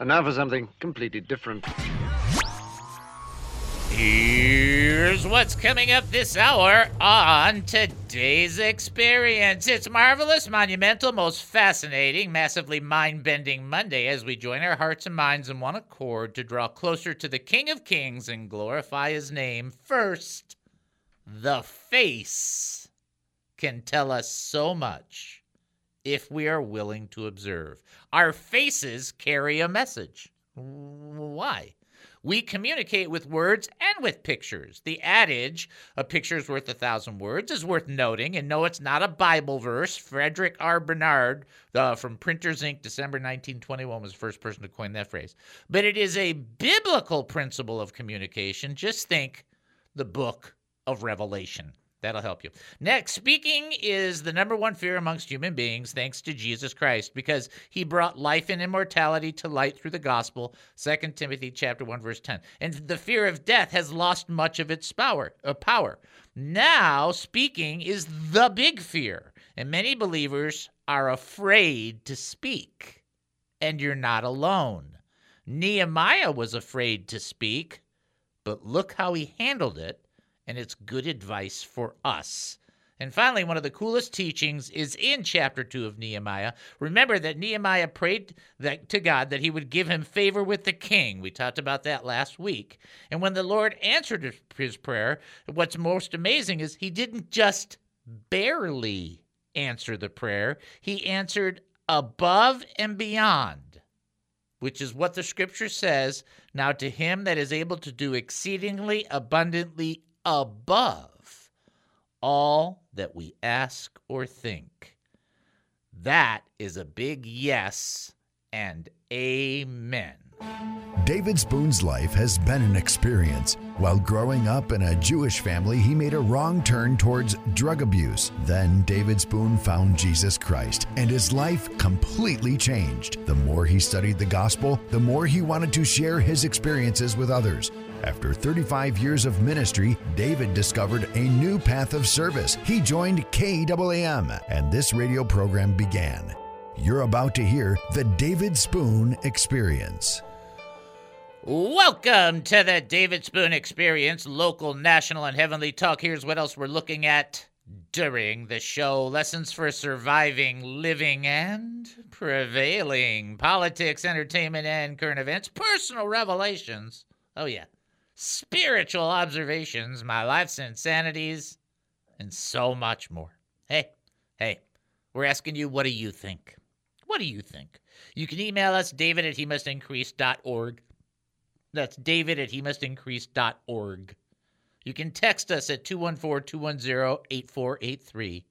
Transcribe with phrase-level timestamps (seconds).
[0.00, 1.66] And now for something completely different.
[3.90, 9.68] Here's what's coming up this hour on today's experience.
[9.68, 15.14] It's marvelous, monumental, most fascinating, massively mind bending Monday as we join our hearts and
[15.14, 19.30] minds in one accord to draw closer to the King of Kings and glorify his
[19.30, 19.70] name.
[19.70, 20.56] First,
[21.26, 22.88] the face
[23.58, 25.39] can tell us so much
[26.04, 27.82] if we are willing to observe.
[28.12, 30.32] Our faces carry a message.
[30.54, 31.74] Why?
[32.22, 34.82] We communicate with words and with pictures.
[34.84, 38.36] The adage, a picture's worth a thousand words, is worth noting.
[38.36, 39.96] And no, it's not a Bible verse.
[39.96, 40.80] Frederick R.
[40.80, 45.34] Barnard uh, from Printer's Ink., December 1921, was the first person to coin that phrase.
[45.70, 48.74] But it is a biblical principle of communication.
[48.74, 49.46] Just think
[49.94, 50.54] the book
[50.86, 51.72] of Revelation.
[52.02, 52.50] That'll help you.
[52.80, 57.50] Next, speaking is the number one fear amongst human beings, thanks to Jesus Christ, because
[57.68, 60.54] he brought life and immortality to light through the gospel.
[60.82, 62.40] 2 Timothy chapter 1, verse 10.
[62.60, 65.34] And the fear of death has lost much of its power.
[65.44, 65.98] Uh, power.
[66.34, 73.04] Now, speaking is the big fear, and many believers are afraid to speak.
[73.60, 74.96] And you're not alone.
[75.44, 77.82] Nehemiah was afraid to speak,
[78.44, 80.00] but look how he handled it
[80.50, 82.58] and it's good advice for us.
[82.98, 86.54] And finally, one of the coolest teachings is in chapter 2 of Nehemiah.
[86.80, 90.72] Remember that Nehemiah prayed that, to God that he would give him favor with the
[90.72, 91.20] king.
[91.20, 92.80] We talked about that last week.
[93.12, 97.78] And when the Lord answered his prayer, what's most amazing is he didn't just
[98.28, 99.22] barely
[99.54, 103.80] answer the prayer, he answered above and beyond,
[104.58, 106.24] which is what the scripture says.
[106.52, 111.50] Now, to him that is able to do exceedingly abundantly above
[112.22, 114.96] all that we ask or think.
[116.02, 118.12] That is a big yes
[118.52, 120.14] and amen.
[121.04, 123.56] David Spoon's life has been an experience.
[123.78, 128.30] While growing up in a Jewish family, he made a wrong turn towards drug abuse.
[128.44, 133.24] Then David Spoon found Jesus Christ, and his life completely changed.
[133.26, 137.30] The more he studied the gospel, the more he wanted to share his experiences with
[137.30, 137.70] others.
[138.02, 142.56] After 35 years of ministry, David discovered a new path of service.
[142.64, 146.34] He joined KAAM, and this radio program began.
[146.78, 150.22] You're about to hear the David Spoon Experience.
[151.44, 156.00] Welcome to the David Spoon Experience, local, national, and heavenly talk.
[156.00, 157.46] Here's what else we're looking at
[157.92, 166.06] during the show lessons for surviving, living, and prevailing, politics, entertainment, and current events, personal
[166.06, 167.04] revelations.
[167.36, 167.64] Oh, yeah
[168.22, 171.56] spiritual observations, my life's insanities,
[172.18, 173.30] and so much more.
[173.66, 173.88] Hey,
[174.36, 174.58] hey,
[175.14, 176.54] we're asking you, what do you think?
[177.06, 177.80] What do you think?
[178.14, 179.46] You can email us, david at he.
[181.72, 182.58] That's david at he.
[184.84, 188.44] You can text us at 214 210 8483.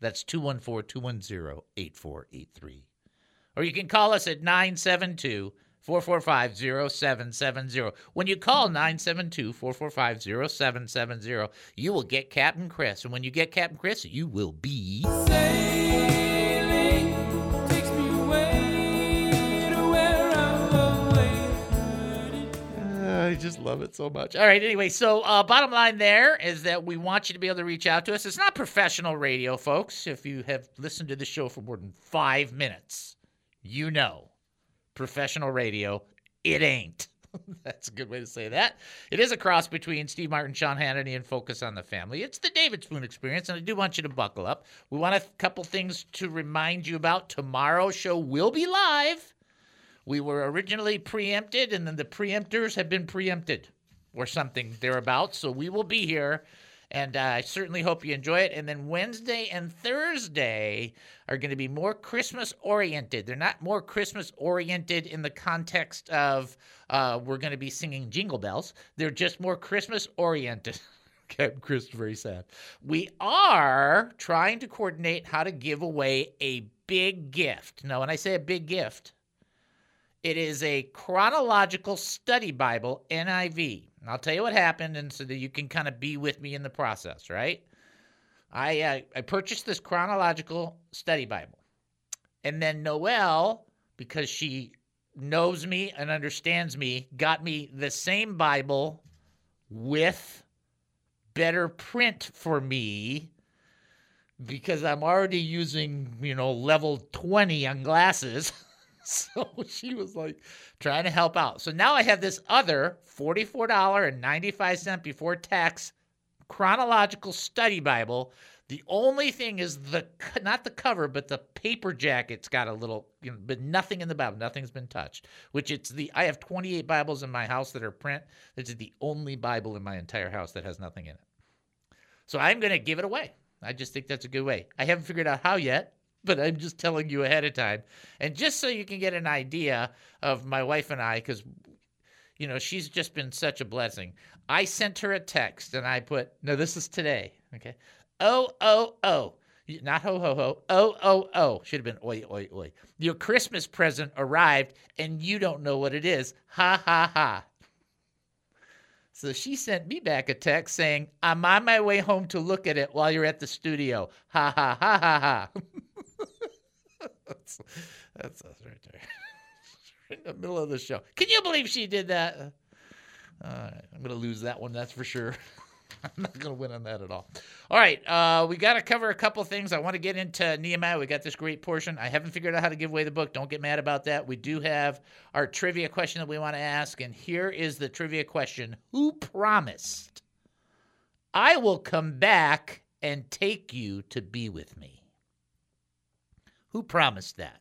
[0.00, 2.84] That's 214 210 8483.
[3.56, 5.52] Or you can call us at 972
[5.90, 6.56] 445
[6.92, 7.90] 0770.
[8.12, 13.02] When you call 972 445 0770, you will get Captain Chris.
[13.02, 15.04] And when you get Captain Chris, you will be.
[23.12, 24.36] I just love it so much.
[24.36, 27.48] All right, anyway, so uh, bottom line there is that we want you to be
[27.48, 28.24] able to reach out to us.
[28.26, 30.06] It's not professional radio, folks.
[30.06, 33.16] If you have listened to the show for more than five minutes,
[33.62, 34.29] you know
[34.94, 36.02] professional radio.
[36.44, 37.08] It ain't.
[37.64, 38.76] That's a good way to say that.
[39.10, 42.22] It is a cross between Steve Martin, Sean Hannity, and Focus on the Family.
[42.22, 44.66] It's the David Spoon experience, and I do want you to buckle up.
[44.90, 47.28] We want a couple things to remind you about.
[47.28, 49.34] Tomorrow's show will be live.
[50.06, 53.68] We were originally preempted, and then the preemptors have been preempted
[54.14, 55.38] or something thereabouts.
[55.38, 56.44] So we will be here
[56.90, 58.52] and uh, I certainly hope you enjoy it.
[58.52, 60.92] And then Wednesday and Thursday
[61.28, 63.26] are going to be more Christmas oriented.
[63.26, 66.56] They're not more Christmas oriented in the context of
[66.88, 68.74] uh, we're going to be singing jingle bells.
[68.96, 70.80] They're just more Christmas oriented.
[71.28, 72.44] Captain Chris very sad.
[72.84, 77.84] We are trying to coordinate how to give away a big gift.
[77.84, 79.12] Now, when I say a big gift,
[80.22, 83.88] it is a chronological study Bible, NIV.
[84.00, 86.40] And I'll tell you what happened, and so that you can kind of be with
[86.40, 87.62] me in the process, right?
[88.52, 91.58] I uh, I purchased this chronological study Bible,
[92.44, 94.72] and then Noelle, because she
[95.16, 99.02] knows me and understands me, got me the same Bible
[99.68, 100.42] with
[101.34, 103.30] better print for me
[104.44, 108.52] because I'm already using, you know, level 20 on glasses.
[109.34, 110.40] So she was like
[110.78, 111.60] trying to help out.
[111.60, 115.92] So now I have this other $44.95 before tax
[116.48, 118.32] chronological study Bible.
[118.68, 120.06] The only thing is the
[120.42, 124.06] not the cover, but the paper jacket's got a little, you know, but nothing in
[124.06, 124.38] the Bible.
[124.38, 125.26] Nothing's been touched.
[125.50, 128.22] Which it's the I have 28 Bibles in my house that are print.
[128.54, 131.24] This is the only Bible in my entire house that has nothing in it.
[132.26, 133.32] So I'm going to give it away.
[133.60, 134.68] I just think that's a good way.
[134.78, 135.94] I haven't figured out how yet,
[136.24, 137.82] but I'm just telling you ahead of time.
[138.20, 139.90] And just so you can get an idea
[140.22, 141.42] of my wife and I, because,
[142.36, 144.12] you know, she's just been such a blessing.
[144.48, 147.32] I sent her a text and I put, no, this is today.
[147.54, 147.76] Okay.
[148.20, 149.34] Oh, oh, oh.
[149.82, 150.62] Not ho, ho, ho.
[150.68, 151.60] Oh, oh, oh.
[151.64, 152.72] Should have been oi, oi, oi.
[152.98, 156.34] Your Christmas present arrived and you don't know what it is.
[156.48, 157.44] Ha, ha, ha.
[159.12, 162.66] So she sent me back a text saying, I'm on my way home to look
[162.66, 164.08] at it while you're at the studio.
[164.28, 165.50] Ha, ha, ha, ha, ha.
[167.30, 167.60] that's,
[168.16, 169.00] that's us right there.
[170.10, 171.00] in the middle of the show.
[171.16, 172.52] Can you believe she did that?
[173.42, 175.34] Right, I'm going to lose that one, that's for sure.
[176.04, 177.28] I'm not going to win on that at all.
[177.70, 179.72] All right, uh, we got to cover a couple things.
[179.72, 180.98] I want to get into Nehemiah.
[180.98, 181.98] We got this great portion.
[181.98, 183.32] I haven't figured out how to give away the book.
[183.32, 184.26] Don't get mad about that.
[184.26, 185.00] We do have
[185.34, 189.12] our trivia question that we want to ask, and here is the trivia question Who
[189.12, 190.22] promised,
[191.34, 194.99] I will come back and take you to be with me?
[196.70, 197.60] Who promised that?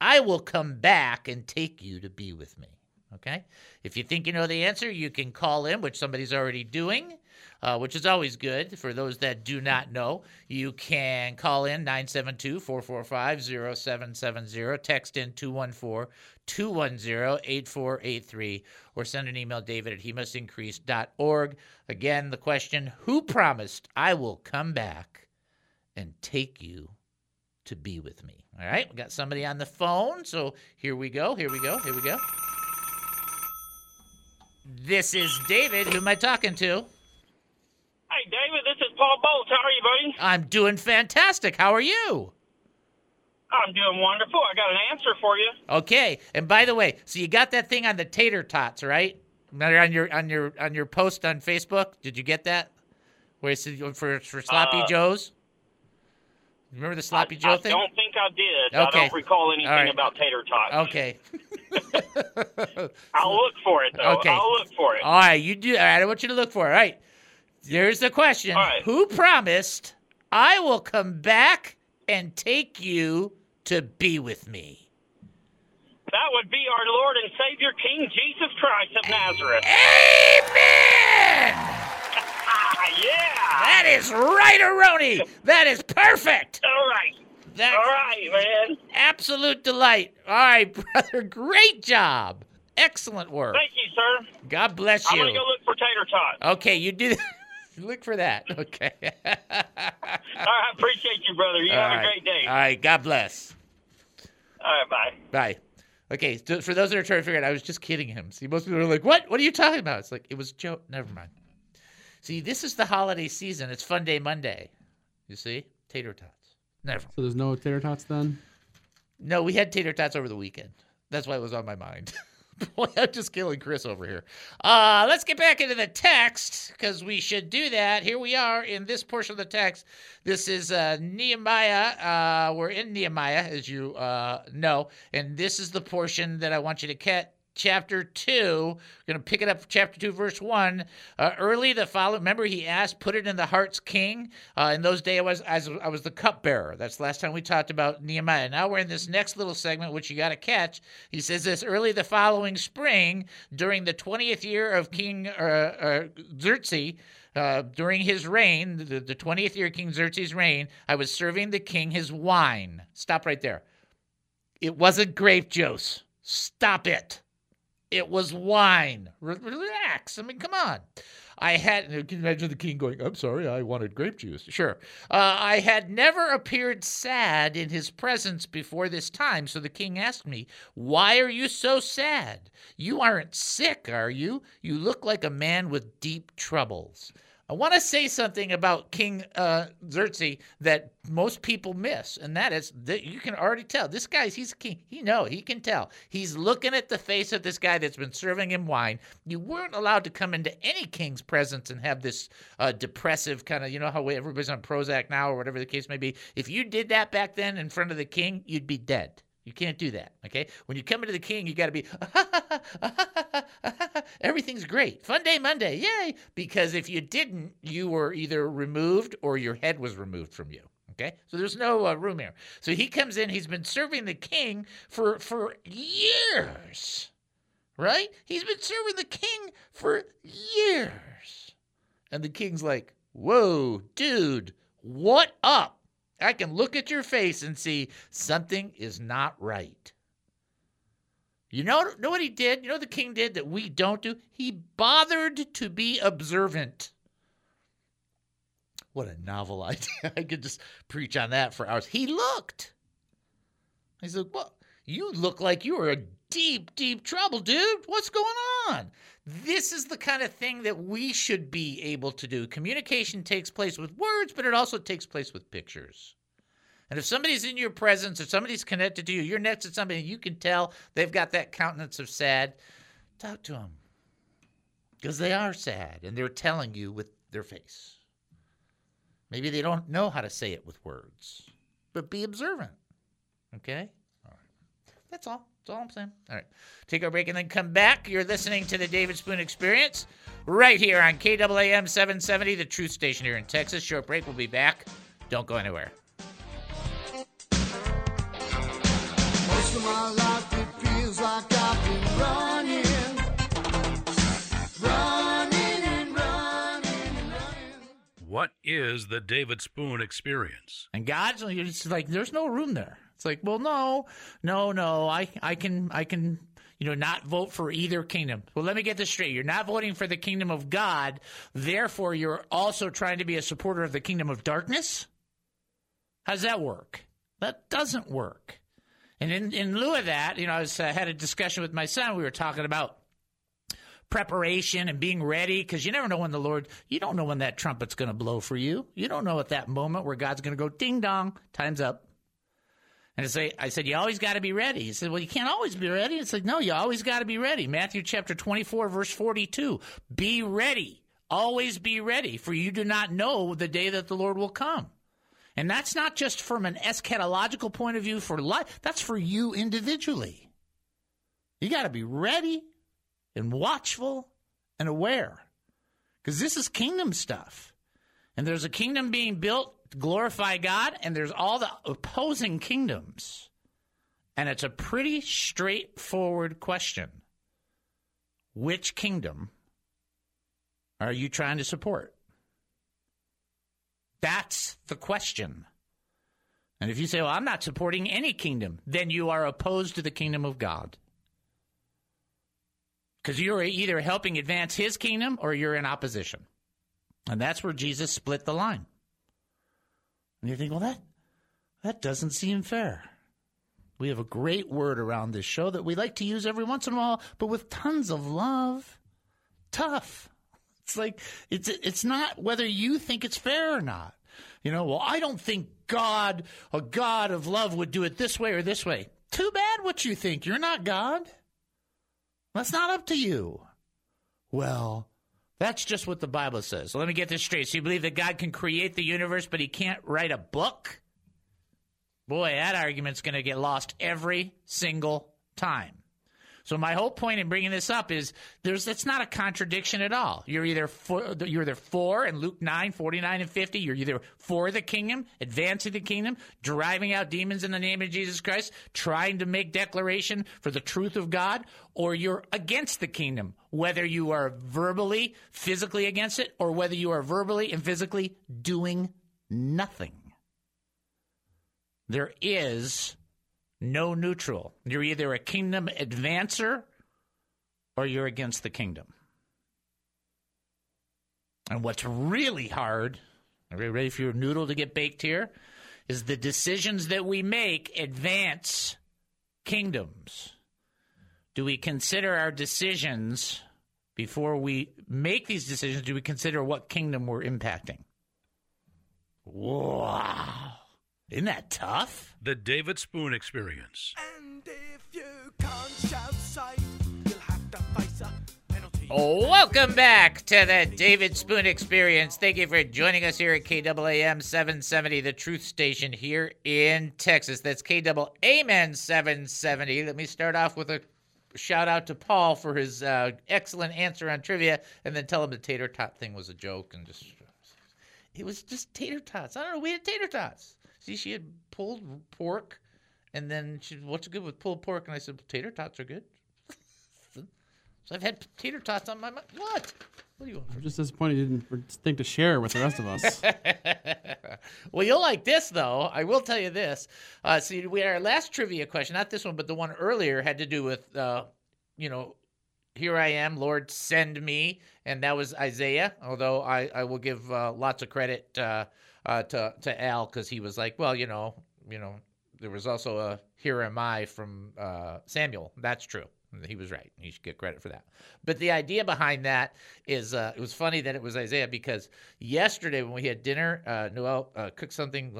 [0.00, 2.68] I will come back and take you to be with me.
[3.14, 3.44] Okay?
[3.82, 7.14] If you think you know the answer, you can call in, which somebody's already doing,
[7.62, 8.78] uh, which is always good.
[8.78, 13.42] For those that do not know, you can call in 972 445
[13.78, 16.12] 0770, text in 214
[16.46, 18.64] 210 8483,
[18.94, 21.56] or send an email, david at he must increase.org.
[21.88, 25.28] Again, the question Who promised I will come back
[25.96, 26.90] and take you
[27.68, 28.34] to be with me?
[28.60, 31.78] All right, we got somebody on the phone, so here we go, here we go,
[31.78, 32.18] here we go.
[34.82, 35.86] This is David.
[35.86, 36.66] Who am I talking to?
[38.10, 39.50] Hey, David, this is Paul Bolts.
[39.50, 40.16] How are you, buddy?
[40.20, 41.56] I'm doing fantastic.
[41.56, 42.32] How are you?
[43.50, 44.40] I'm doing wonderful.
[44.40, 45.50] I got an answer for you.
[45.70, 46.18] Okay.
[46.34, 49.16] And by the way, so you got that thing on the tater tots, right?
[49.58, 51.94] On your on your on your post on Facebook.
[52.02, 52.70] Did you get that?
[53.40, 55.32] Where it said for for sloppy Uh, joes?
[56.72, 57.72] Remember the sloppy joe I thing?
[57.72, 58.74] I don't think I did.
[58.74, 58.98] Okay.
[58.98, 59.92] I don't recall anything right.
[59.92, 60.88] about tater tots.
[60.88, 61.16] Okay.
[63.14, 64.18] I'll look for it, though.
[64.18, 64.28] Okay.
[64.28, 65.02] I'll look for it.
[65.02, 65.76] All right, you do.
[65.76, 66.70] All right, I want you to look for it.
[66.70, 67.00] All right.
[67.64, 68.54] There's the question.
[68.54, 68.82] All right.
[68.84, 69.94] Who promised
[70.30, 71.76] I will come back
[72.06, 73.32] and take you
[73.64, 74.88] to be with me?
[76.10, 79.64] That would be our Lord and Savior, King Jesus Christ of Nazareth.
[81.44, 81.87] Amen.
[82.50, 83.60] Ah, yeah.
[83.60, 85.28] That is right, Aroni.
[85.44, 86.60] That is perfect.
[86.64, 87.14] All right.
[87.54, 88.28] That's All right,
[88.68, 88.76] man.
[88.94, 90.14] absolute delight.
[90.26, 91.22] All right, brother.
[91.22, 92.44] Great job.
[92.76, 93.56] Excellent work.
[93.56, 94.48] Thank you, sir.
[94.48, 95.20] God bless you.
[95.20, 96.56] I'm to go look for tater tots.
[96.58, 97.16] Okay, you do.
[97.78, 98.44] Look for that.
[98.50, 98.92] Okay.
[99.02, 99.42] All right,
[100.36, 101.62] I appreciate you, brother.
[101.62, 102.00] You All have right.
[102.00, 102.46] a great day.
[102.46, 102.80] All right.
[102.80, 103.54] God bless.
[104.64, 105.12] All right, bye.
[105.30, 105.56] Bye.
[106.10, 108.08] Okay, so for those that are trying to figure it out, I was just kidding
[108.08, 108.30] him.
[108.32, 109.28] See, most people are like, "What?
[109.28, 110.82] What are you talking about?" It's like it was joke.
[110.88, 111.28] Never mind.
[112.28, 113.70] See, this is the holiday season.
[113.70, 114.68] It's Fun Day Monday.
[115.28, 116.56] You see, tater tots.
[116.84, 117.06] Never.
[117.16, 118.38] So there's no tater tots then?
[119.18, 120.68] No, we had tater tots over the weekend.
[121.08, 122.12] That's why it was on my mind.
[122.76, 124.24] Boy, I'm just killing Chris over here.
[124.62, 128.02] Uh, let's get back into the text because we should do that.
[128.02, 129.86] Here we are in this portion of the text.
[130.24, 131.96] This is uh, Nehemiah.
[131.96, 136.58] Uh, we're in Nehemiah, as you uh, know, and this is the portion that I
[136.58, 137.28] want you to catch.
[137.58, 140.84] Chapter 2, we're going to pick it up, chapter 2, verse 1.
[141.18, 144.30] Uh, early the follow, remember he asked, put it in the heart's king.
[144.56, 145.42] Uh, in those days, I was,
[145.82, 146.76] I was the cupbearer.
[146.78, 148.48] That's the last time we talked about Nehemiah.
[148.48, 150.82] Now we're in this next little segment, which you got to catch.
[151.10, 153.24] He says this early the following spring,
[153.56, 155.32] during the 20th year of King uh,
[155.80, 156.02] uh,
[156.40, 156.94] Xerxes,
[157.34, 161.50] uh, during his reign, the, the 20th year of King Xerxes' reign, I was serving
[161.50, 162.82] the king his wine.
[162.92, 163.64] Stop right there.
[164.60, 166.04] It wasn't grape juice.
[166.22, 167.20] Stop it.
[167.90, 169.10] It was wine.
[169.20, 170.18] Relax.
[170.18, 170.80] I mean, come on.
[171.38, 174.42] I had, can you imagine the king going, I'm sorry, I wanted grape juice.
[174.42, 174.78] Sure.
[175.10, 179.46] Uh, I had never appeared sad in his presence before this time.
[179.46, 182.50] So the king asked me, Why are you so sad?
[182.76, 184.42] You aren't sick, are you?
[184.60, 187.12] You look like a man with deep troubles.
[187.50, 192.52] I want to say something about King uh, Xerxes that most people miss, and that
[192.52, 194.82] is that you can already tell this guy's he's a king.
[194.90, 195.90] He know he can tell.
[196.10, 198.98] He's looking at the face of this guy that's been serving him wine.
[199.24, 202.28] You weren't allowed to come into any king's presence and have this
[202.58, 205.88] uh, depressive kind of you know how everybody's on Prozac now or whatever the case
[205.88, 206.16] may be.
[206.36, 209.22] If you did that back then in front of the king, you'd be dead.
[209.48, 210.12] You can't do that.
[210.26, 210.46] Okay.
[210.66, 211.86] When you come into the king, you got to be,
[214.20, 215.06] everything's great.
[215.06, 215.78] Fun day Monday.
[215.78, 216.16] Yay.
[216.34, 220.60] Because if you didn't, you were either removed or your head was removed from you.
[220.90, 221.14] Okay.
[221.28, 222.34] So there's no uh, room here.
[222.60, 223.30] So he comes in.
[223.30, 227.08] He's been serving the king for, for years.
[227.78, 228.08] Right?
[228.26, 231.54] He's been serving the king for years.
[232.12, 234.52] And the king's like, whoa, dude,
[234.82, 235.77] what up?
[236.20, 239.92] I can look at your face and see something is not right.
[241.50, 242.62] You know, know what he did?
[242.62, 244.16] You know what the king did that we don't do?
[244.32, 246.90] He bothered to be observant.
[248.92, 250.12] What a novel idea.
[250.16, 251.86] I could just preach on that for hours.
[251.86, 252.74] He looked.
[254.02, 254.52] He said, Well,
[254.88, 257.80] you look like you are in deep, deep trouble, dude.
[257.86, 258.26] What's going
[258.70, 258.90] on?
[259.26, 262.46] This is the kind of thing that we should be able to do.
[262.46, 266.16] Communication takes place with words, but it also takes place with pictures.
[266.90, 270.00] And if somebody's in your presence, if somebody's connected to you, you're next to somebody,
[270.00, 272.54] you can tell they've got that countenance of sad,
[273.18, 273.72] talk to them.
[274.98, 277.96] Because they are sad and they're telling you with their face.
[279.30, 281.50] Maybe they don't know how to say it with words,
[281.92, 282.72] but be observant.
[283.56, 283.90] Okay?
[285.08, 285.10] All right.
[285.10, 285.46] That's all.
[285.60, 286.12] That's all I'm saying.
[286.28, 286.44] All right.
[286.86, 288.08] Take our break and then come back.
[288.08, 290.06] You're listening to the David Spoon Experience
[290.46, 293.82] right here on KAAM 770, the truth station here in Texas.
[293.82, 294.26] Short break.
[294.26, 294.86] We'll be back.
[295.30, 295.92] Don't go anywhere.
[297.52, 297.66] Most
[299.76, 302.84] of my life it feels like I've been running,
[304.80, 307.88] running and running and running.
[308.26, 310.88] What is the David Spoon experience?
[310.92, 312.98] And God's it's like there's no room there.
[313.18, 314.06] It's like, well, no,
[314.44, 315.08] no, no.
[315.08, 316.38] I I can I can
[316.78, 318.44] you know not vote for either kingdom.
[318.54, 319.32] Well, let me get this straight.
[319.32, 321.18] You're not voting for the kingdom of God,
[321.52, 325.08] therefore you're also trying to be a supporter of the kingdom of darkness?
[326.22, 327.04] How does that work?
[327.40, 328.60] That doesn't work.
[329.20, 331.72] And in, in lieu of that, you know, I was, uh, had a discussion with
[331.72, 332.16] my son.
[332.16, 332.98] We were talking about
[334.10, 337.38] preparation and being ready because you never know when the Lord, you don't know when
[337.38, 338.86] that trumpet's going to blow for you.
[338.94, 342.07] You don't know at that moment where God's going to go ding dong, time's up.
[343.18, 344.84] And I say, I said, you always got to be ready.
[344.84, 346.14] He said, well, you can't always be ready.
[346.14, 347.66] It's like, no, you always got to be ready.
[347.66, 349.80] Matthew chapter 24, verse 42.
[350.14, 351.02] Be ready.
[351.28, 354.86] Always be ready, for you do not know the day that the Lord will come.
[355.56, 359.52] And that's not just from an eschatological point of view for life, that's for you
[359.52, 360.48] individually.
[361.60, 362.62] You got to be ready
[363.34, 364.28] and watchful
[364.78, 365.40] and aware
[366.22, 367.74] because this is kingdom stuff.
[368.36, 373.48] And there's a kingdom being built glorify God, and there's all the opposing kingdoms.
[374.36, 377.10] And it's a pretty straightforward question
[378.54, 379.50] Which kingdom
[381.00, 382.14] are you trying to support?
[384.20, 385.64] That's the question.
[386.80, 390.02] And if you say, well, I'm not supporting any kingdom, then you are opposed to
[390.02, 390.96] the kingdom of God.
[393.22, 396.46] Because you're either helping advance his kingdom or you're in opposition.
[397.28, 398.86] And that's where Jesus split the line.
[400.40, 400.98] And you think, well, that,
[401.82, 403.04] that doesn't seem fair.
[403.98, 406.86] We have a great word around this show that we like to use every once
[406.86, 408.98] in a while, but with tons of love.
[409.72, 410.28] Tough.
[410.84, 414.14] It's like it's it's not whether you think it's fair or not.
[414.62, 418.40] You know, well, I don't think God, a God of love, would do it this
[418.40, 419.08] way or this way.
[419.30, 420.46] Too bad what you think.
[420.46, 421.22] You're not God.
[422.54, 423.60] That's not up to you.
[424.50, 425.07] Well,
[425.58, 426.92] that's just what the Bible says.
[426.92, 427.68] So let me get this straight.
[427.68, 431.00] So you believe that God can create the universe, but he can't write a book?
[432.28, 435.97] Boy, that argument's going to get lost every single time.
[436.68, 440.12] So my whole point in bringing this up is there's it's not a contradiction at
[440.12, 440.44] all.
[440.44, 444.70] You're either for you're either for in Luke 9, 49 and 50, you're either for
[444.70, 449.38] the kingdom, advancing the kingdom, driving out demons in the name of Jesus Christ, trying
[449.38, 454.32] to make declaration for the truth of God, or you're against the kingdom, whether you
[454.32, 459.08] are verbally, physically against it, or whether you are verbally and physically doing
[459.48, 460.12] nothing.
[462.10, 463.16] There is
[463.80, 464.74] no neutral.
[464.84, 466.82] You're either a kingdom advancer
[467.96, 469.06] or you're against the kingdom.
[471.70, 473.18] And what's really hard,
[473.70, 475.50] are you ready for your noodle to get baked here?
[476.08, 478.96] Is the decisions that we make advance
[479.68, 480.54] kingdoms.
[481.54, 483.60] Do we consider our decisions
[484.16, 486.02] before we make these decisions?
[486.02, 487.98] Do we consider what kingdom we're impacting?
[489.44, 490.72] Wow.
[491.30, 492.34] Isn't that tough?
[492.40, 494.14] The David Spoon Experience.
[494.38, 496.78] And if you can't shout sight,
[497.26, 498.32] you'll have to face a
[498.72, 502.38] penalty Welcome back to the David Spoon Experience.
[502.38, 507.60] Thank you for joining us here at KAAM 770, the truth station here in Texas.
[507.60, 510.04] That's KAAM 770.
[510.04, 511.02] Let me start off with a
[511.56, 515.50] shout out to Paul for his uh, excellent answer on trivia, and then tell him
[515.50, 517.22] the tater tot thing was a joke and just
[518.34, 519.56] it was just tater tots.
[519.56, 519.78] I don't know.
[519.80, 520.76] We had tater tots.
[521.08, 522.78] See, she had pulled pork,
[523.32, 525.06] and then she, what's good with pulled pork?
[525.06, 526.22] And I said, tater tots are good.
[527.34, 527.42] so
[528.12, 529.46] I've had tater tots on my mind.
[529.56, 529.94] What?
[530.36, 530.68] What do you want?
[530.74, 533.42] I'm just disappointed you didn't think to share with the rest of us.
[534.92, 536.10] well, you'll like this though.
[536.12, 537.08] I will tell you this.
[537.42, 540.42] Uh, see, we had our last trivia question, not this one, but the one earlier
[540.42, 541.44] had to do with, uh,
[541.96, 542.36] you know,
[542.94, 546.12] here I am, Lord, send me, and that was Isaiah.
[546.22, 548.58] Although I, I will give uh, lots of credit
[549.26, 551.54] uh, to to Al because he was like, well, you know,
[551.90, 552.14] you know,
[552.60, 555.72] there was also a here am I from uh, Samuel.
[555.76, 556.24] That's true.
[556.66, 557.12] He was right.
[557.20, 558.04] You should get credit for that.
[558.44, 559.74] But the idea behind that
[560.06, 562.08] is uh, it was funny that it was Isaiah because
[562.38, 565.30] yesterday when we had dinner, uh, Noelle uh, cooked something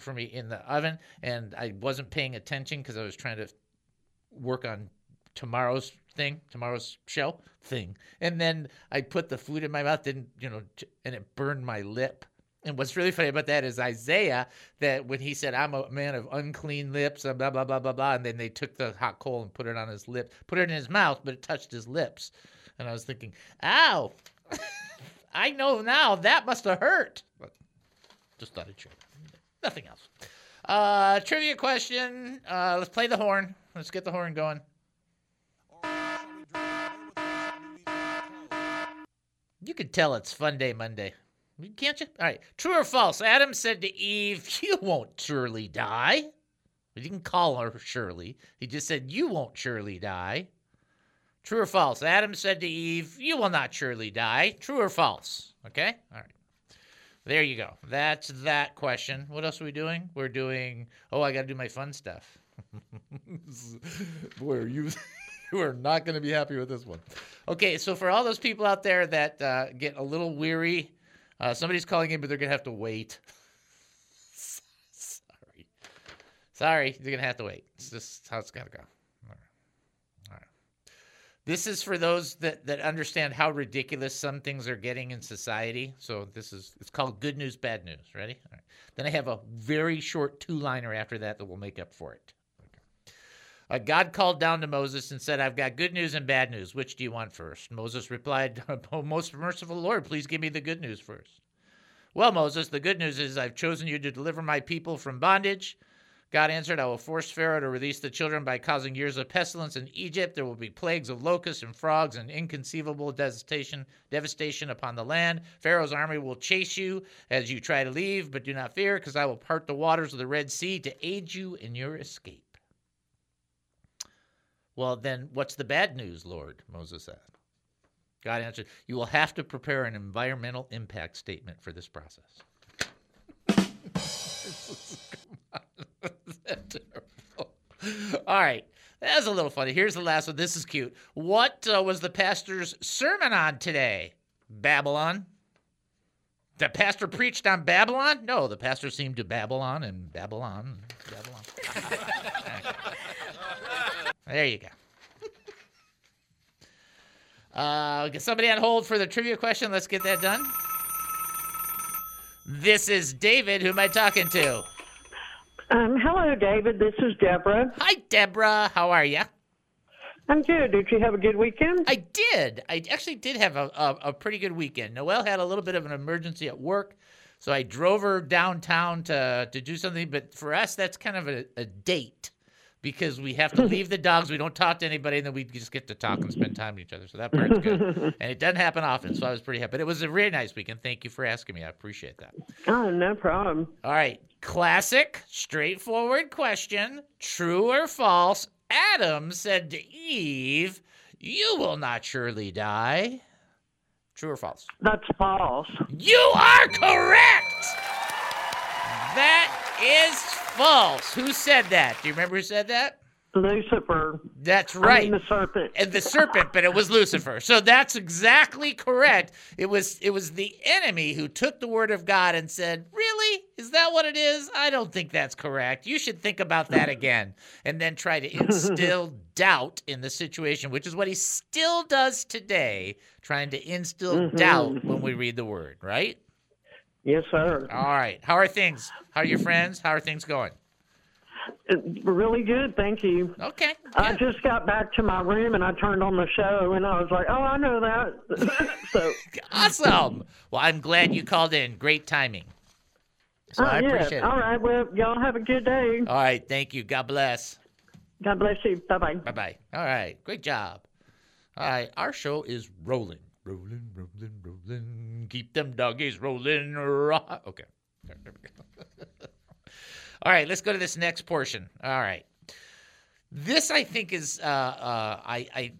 [0.00, 3.48] for me in the oven, and I wasn't paying attention because I was trying to
[4.32, 4.90] work on
[5.34, 7.96] tomorrow's thing, tomorrow's show thing.
[8.20, 10.62] And then I put the food in my mouth, didn't, you know,
[11.04, 12.24] and it burned my lip.
[12.64, 14.46] And what's really funny about that is Isaiah,
[14.80, 17.92] that when he said, I'm a man of unclean lips, and blah, blah, blah, blah,
[17.92, 18.14] blah.
[18.14, 20.68] And then they took the hot coal and put it on his lip, put it
[20.68, 22.32] in his mouth, but it touched his lips.
[22.78, 24.12] And I was thinking, ow,
[25.34, 27.22] I know now that must have hurt.
[27.40, 27.52] But
[28.38, 28.84] just thought I'd.
[29.62, 30.08] Nothing else.
[30.66, 32.40] Uh, trivia question.
[32.48, 33.54] Uh, let's play the horn.
[33.74, 34.60] Let's get the horn going.
[39.62, 41.14] You can tell it's Fun Day Monday.
[41.76, 42.06] Can't you?
[42.18, 42.40] All right.
[42.56, 43.20] True or false?
[43.20, 46.24] Adam said to Eve, You won't surely die.
[46.94, 48.36] He didn't call her Shirley.
[48.58, 50.48] He just said, You won't surely die.
[51.42, 52.02] True or false?
[52.02, 54.56] Adam said to Eve, You will not surely die.
[54.60, 55.54] True or false?
[55.66, 55.94] Okay?
[56.12, 56.30] All right.
[57.24, 57.74] There you go.
[57.88, 59.26] That's that question.
[59.28, 60.08] What else are we doing?
[60.14, 62.38] We're doing, oh, I got to do my fun stuff.
[64.38, 64.90] Boy, are you.
[65.52, 66.98] you are not going to be happy with this one.
[67.48, 70.90] Okay, so for all those people out there that uh, get a little weary,
[71.40, 73.18] uh, somebody's calling in, but they're going to have to wait.
[74.92, 75.66] Sorry.
[76.52, 77.64] Sorry, you're going to have to wait.
[77.76, 78.82] It's just how it's got to go.
[79.26, 80.30] All right.
[80.30, 80.46] All right.
[81.46, 85.94] This is for those that, that understand how ridiculous some things are getting in society.
[85.98, 88.14] So this is it's called good news, bad news.
[88.14, 88.36] Ready?
[88.52, 88.60] Right.
[88.96, 92.34] Then I have a very short two-liner after that that will make up for it.
[93.70, 96.74] Uh, God called down to Moses and said, I've got good news and bad news.
[96.74, 97.70] Which do you want first?
[97.70, 101.40] Moses replied, oh, Most merciful Lord, please give me the good news first.
[102.12, 105.78] Well, Moses, the good news is I've chosen you to deliver my people from bondage.
[106.32, 109.76] God answered, I will force Pharaoh to release the children by causing years of pestilence
[109.76, 110.34] in Egypt.
[110.34, 115.42] There will be plagues of locusts and frogs and inconceivable devastation, devastation upon the land.
[115.60, 119.14] Pharaoh's army will chase you as you try to leave, but do not fear, because
[119.14, 122.49] I will part the waters of the Red Sea to aid you in your escape.
[124.80, 126.62] Well, then what's the bad news, Lord?
[126.72, 127.36] Moses asked.
[128.24, 132.24] God answered, You will have to prepare an environmental impact statement for this process.
[138.26, 138.64] All right.
[139.00, 139.74] That's a little funny.
[139.74, 140.36] Here's the last one.
[140.36, 140.96] This is cute.
[141.12, 144.14] What uh, was the pastor's sermon on today?
[144.48, 145.26] Babylon.
[146.56, 148.24] The pastor preached on Babylon?
[148.24, 150.78] No, the pastor seemed to Babylon and Babylon.
[151.10, 151.42] Babylon.
[154.32, 154.68] there you go.
[157.54, 159.72] Uh, get somebody on hold for the trivia question.
[159.72, 160.46] Let's get that done.
[162.46, 163.62] This is David.
[163.62, 164.62] Who am I talking to?
[165.70, 166.78] Um, hello, David.
[166.78, 167.72] This is Deborah.
[167.78, 168.70] Hi, Deborah.
[168.74, 169.20] How are you?
[170.28, 170.72] I'm good.
[170.72, 171.84] Did you have a good weekend?
[171.88, 172.62] I did.
[172.68, 174.94] I actually did have a, a, a pretty good weekend.
[174.94, 176.96] Noelle had a little bit of an emergency at work,
[177.40, 180.08] so I drove her downtown to to do something.
[180.08, 182.30] But for us, that's kind of a, a date
[182.82, 184.30] because we have to leave the dogs.
[184.30, 186.74] We don't talk to anybody, and then we just get to talk and spend time
[186.74, 187.08] with each other.
[187.08, 187.80] So that part's good.
[188.20, 189.72] and it doesn't happen often, so I was pretty happy.
[189.72, 190.82] But it was a really nice weekend.
[190.82, 191.64] Thank you for asking me.
[191.64, 192.34] I appreciate that.
[192.66, 193.68] Oh, no problem.
[193.84, 194.20] All right.
[194.40, 198.46] Classic, straightforward question true or false?
[198.70, 200.80] Adam said to Eve,
[201.18, 203.20] You will not surely die.
[204.14, 204.66] True or false?
[204.80, 205.68] That's false.
[205.96, 207.64] You are correct!
[209.14, 209.50] That
[209.82, 211.14] is false.
[211.14, 211.96] Who said that?
[212.02, 213.00] Do you remember who said that?
[213.34, 214.20] Lucifer.
[214.42, 215.02] That's I right.
[215.04, 215.72] mean the serpent.
[215.76, 217.38] and the serpent, but it was Lucifer.
[217.38, 219.32] So that's exactly correct.
[219.56, 223.42] It was it was the enemy who took the word of God and said, "Really?
[223.56, 224.50] Is that what it is?
[224.56, 225.86] I don't think that's correct.
[225.86, 227.34] You should think about that again
[227.64, 232.24] and then try to instill doubt in the situation, which is what he still does
[232.24, 234.36] today, trying to instill mm-hmm.
[234.36, 236.18] doubt when we read the word, right?
[237.04, 237.66] Yes, sir.
[237.72, 238.20] All right.
[238.22, 238.90] How are things?
[239.10, 239.80] How are your friends?
[239.80, 240.52] How are things going?
[241.70, 243.34] Uh, Really good, thank you.
[243.40, 243.74] Okay.
[243.94, 247.00] I just got back to my room and I turned on the show and I
[247.00, 248.78] was like, oh, I know that.
[248.92, 249.12] so,
[249.52, 250.24] Awesome.
[250.50, 251.76] Well, I'm glad you called in.
[251.76, 252.44] Great timing.
[253.52, 253.88] So oh, I yeah.
[253.88, 254.24] appreciate it.
[254.24, 254.60] All right.
[254.60, 256.00] Well, y'all have a good day.
[256.06, 256.46] All right.
[256.46, 256.84] Thank you.
[256.84, 257.58] God bless.
[258.22, 258.80] God bless you.
[258.88, 259.14] Bye bye.
[259.14, 259.56] Bye bye.
[259.74, 260.22] All right.
[260.24, 260.82] Great job.
[261.56, 261.90] All right.
[261.96, 263.18] Our show is rolling.
[263.44, 265.26] Rolling, rolling, rolling.
[265.30, 266.74] Keep them doggies rolling.
[266.74, 267.64] Ro- okay.
[268.04, 269.26] There, there we go.
[270.22, 270.46] All right.
[270.46, 271.68] Let's go to this next portion.
[271.82, 272.24] All right.
[273.32, 275.72] This, I think, is, uh, uh, I, I,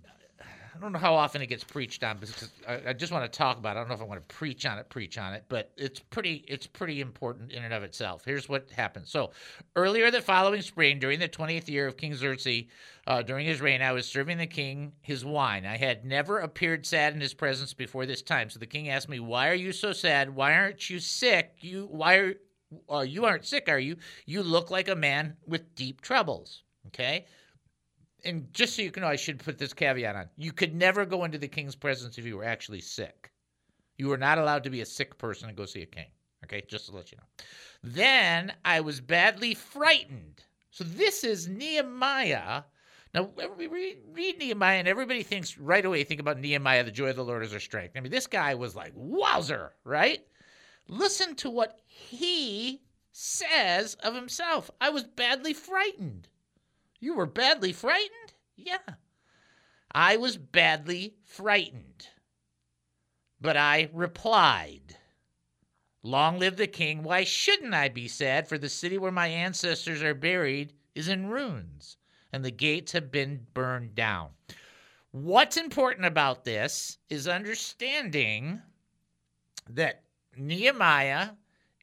[0.80, 3.38] I don't know how often it gets preached on because I, I just want to
[3.38, 3.76] talk about.
[3.76, 3.80] it.
[3.80, 6.00] I don't know if I want to preach on it, preach on it, but it's
[6.00, 8.22] pretty, it's pretty important in and of itself.
[8.24, 9.06] Here's what happened.
[9.06, 9.32] So,
[9.76, 12.64] earlier the following spring, during the 20th year of King Xerxes,
[13.06, 15.66] uh, during his reign, I was serving the king his wine.
[15.66, 18.48] I had never appeared sad in his presence before this time.
[18.48, 20.34] So the king asked me, "Why are you so sad?
[20.34, 21.56] Why aren't you sick?
[21.60, 22.34] You why are
[22.90, 23.68] uh, you aren't sick?
[23.68, 23.96] Are you?
[24.24, 27.26] You look like a man with deep troubles." Okay
[28.24, 30.28] and just so you can know, I should put this caveat on.
[30.36, 33.30] You could never go into the king's presence if you were actually sick.
[33.96, 36.06] You were not allowed to be a sick person and go see a king.
[36.44, 37.44] Okay, just to let you know.
[37.82, 40.42] Then I was badly frightened.
[40.70, 42.62] So this is Nehemiah.
[43.12, 46.04] Now we read, Nehemiah, and everybody thinks right away.
[46.04, 47.96] Think about Nehemiah, the joy of the Lord is our strength.
[47.96, 50.24] I mean, this guy was like wowzer, right?
[50.88, 54.70] Listen to what he says of himself.
[54.80, 56.28] I was badly frightened.
[57.00, 58.34] You were badly frightened?
[58.56, 58.78] Yeah.
[59.92, 62.08] I was badly frightened.
[63.40, 64.96] But I replied,
[66.02, 67.02] Long live the king.
[67.02, 68.48] Why shouldn't I be sad?
[68.48, 71.96] For the city where my ancestors are buried is in ruins,
[72.32, 74.30] and the gates have been burned down.
[75.10, 78.62] What's important about this is understanding
[79.68, 80.04] that
[80.36, 81.30] Nehemiah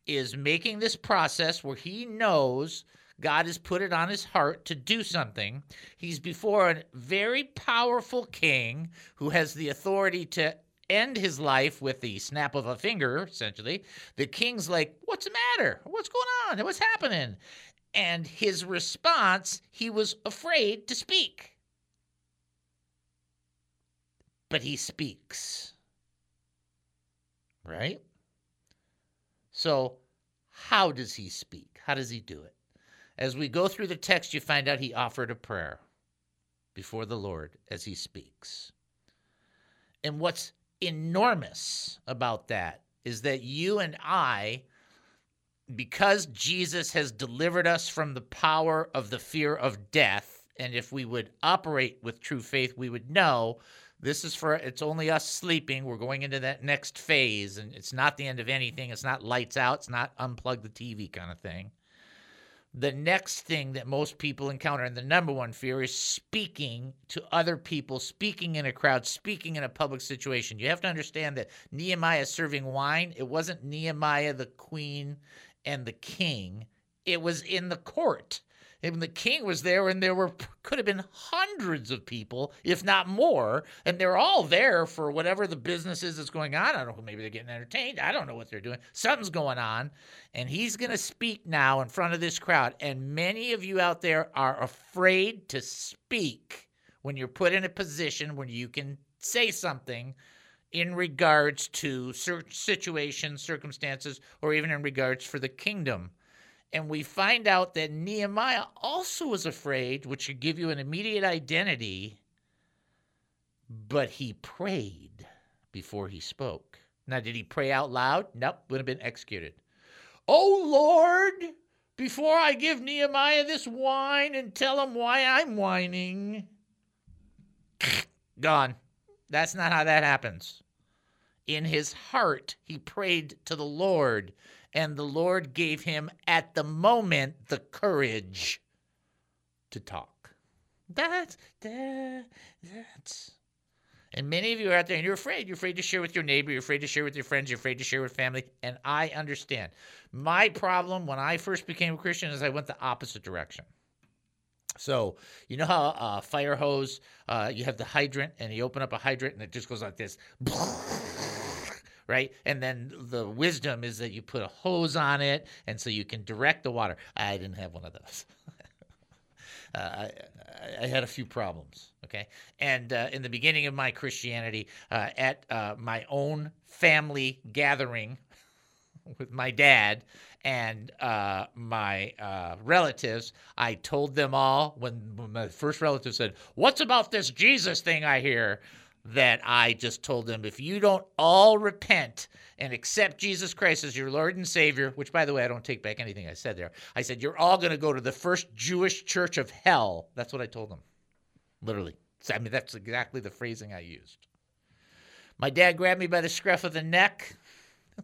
[0.05, 2.85] is making this process where he knows
[3.19, 5.63] God has put it on his heart to do something.
[5.97, 10.55] He's before a very powerful king who has the authority to
[10.89, 13.83] end his life with the snap of a finger, essentially.
[14.15, 15.81] The king's like, What's the matter?
[15.85, 16.63] What's going on?
[16.63, 17.37] What's happening?
[17.93, 21.53] And his response, he was afraid to speak.
[24.49, 25.73] But he speaks.
[27.65, 28.01] Right?
[29.51, 29.97] So,
[30.49, 31.79] how does he speak?
[31.83, 32.53] How does he do it?
[33.17, 35.79] As we go through the text, you find out he offered a prayer
[36.75, 38.71] before the Lord as he speaks.
[40.03, 40.51] And what's
[40.81, 44.61] enormous about that is that you and I,
[45.75, 50.91] because Jesus has delivered us from the power of the fear of death, and if
[50.91, 53.59] we would operate with true faith, we would know
[53.99, 55.85] this is for it's only us sleeping.
[55.85, 58.91] We're going into that next phase, and it's not the end of anything.
[58.91, 61.71] It's not lights out, it's not unplug the TV kind of thing
[62.79, 67.23] the next thing that most people encounter, and the number one fear, is speaking to
[67.31, 70.59] other people, speaking in a crowd, speaking in a public situation.
[70.59, 75.17] You have to understand that Nehemiah serving wine, it wasn't Nehemiah, the queen,
[75.65, 76.67] and the king,
[77.05, 78.41] it was in the court.
[78.83, 82.83] And the king was there, and there were could have been hundreds of people, if
[82.83, 86.75] not more, and they're all there for whatever the business is that's going on.
[86.75, 87.99] I don't know, maybe they're getting entertained.
[87.99, 88.77] I don't know what they're doing.
[88.93, 89.89] Something's going on,
[90.35, 92.75] and he's going to speak now in front of this crowd.
[92.79, 96.69] And many of you out there are afraid to speak
[97.01, 100.13] when you're put in a position where you can say something
[100.71, 106.11] in regards to situations, circumstances, or even in regards for the kingdom.
[106.73, 111.23] And we find out that Nehemiah also was afraid, which should give you an immediate
[111.23, 112.19] identity,
[113.69, 115.25] but he prayed
[115.71, 116.79] before he spoke.
[117.07, 118.27] Now, did he pray out loud?
[118.33, 119.53] Nope, would have been executed.
[120.27, 121.53] Oh Lord,
[121.95, 126.47] before I give Nehemiah this wine and tell him why I'm whining,
[128.39, 128.75] gone.
[129.29, 130.61] That's not how that happens.
[131.47, 134.33] In his heart, he prayed to the Lord
[134.73, 138.61] and the Lord gave him at the moment the courage
[139.71, 140.31] to talk.
[140.89, 142.25] That's that,
[142.63, 143.31] that's
[144.13, 145.47] and many of you are out there and you're afraid.
[145.47, 147.59] You're afraid to share with your neighbor, you're afraid to share with your friends, you're
[147.59, 149.71] afraid to share with family, and I understand.
[150.11, 153.65] My problem when I first became a Christian is I went the opposite direction.
[154.77, 158.81] So you know how a fire hose, uh, you have the hydrant, and you open
[158.81, 160.17] up a hydrant, and it just goes like this,
[162.07, 162.31] right?
[162.45, 166.05] And then the wisdom is that you put a hose on it, and so you
[166.05, 166.97] can direct the water.
[167.15, 168.25] I didn't have one of those.
[169.75, 170.11] uh, I,
[170.83, 171.91] I had a few problems.
[172.05, 172.27] Okay,
[172.59, 178.17] and uh, in the beginning of my Christianity, uh, at uh, my own family gathering
[179.17, 180.03] with my dad
[180.45, 186.35] and uh, my uh, relatives, I told them all when, when my first relative said,
[186.55, 188.61] "What's about this Jesus thing I hear?"
[189.13, 192.27] That I just told them, if you don't all repent
[192.59, 195.63] and accept Jesus Christ as your Lord and Savior, which by the way, I don't
[195.63, 196.71] take back anything I said there.
[196.93, 200.09] I said, you're all going to go to the first Jewish church of hell.
[200.15, 200.79] That's what I told them.
[201.61, 201.95] Literally.
[202.33, 204.17] I mean, that's exactly the phrasing I used.
[205.37, 207.37] My dad grabbed me by the scruff of the neck.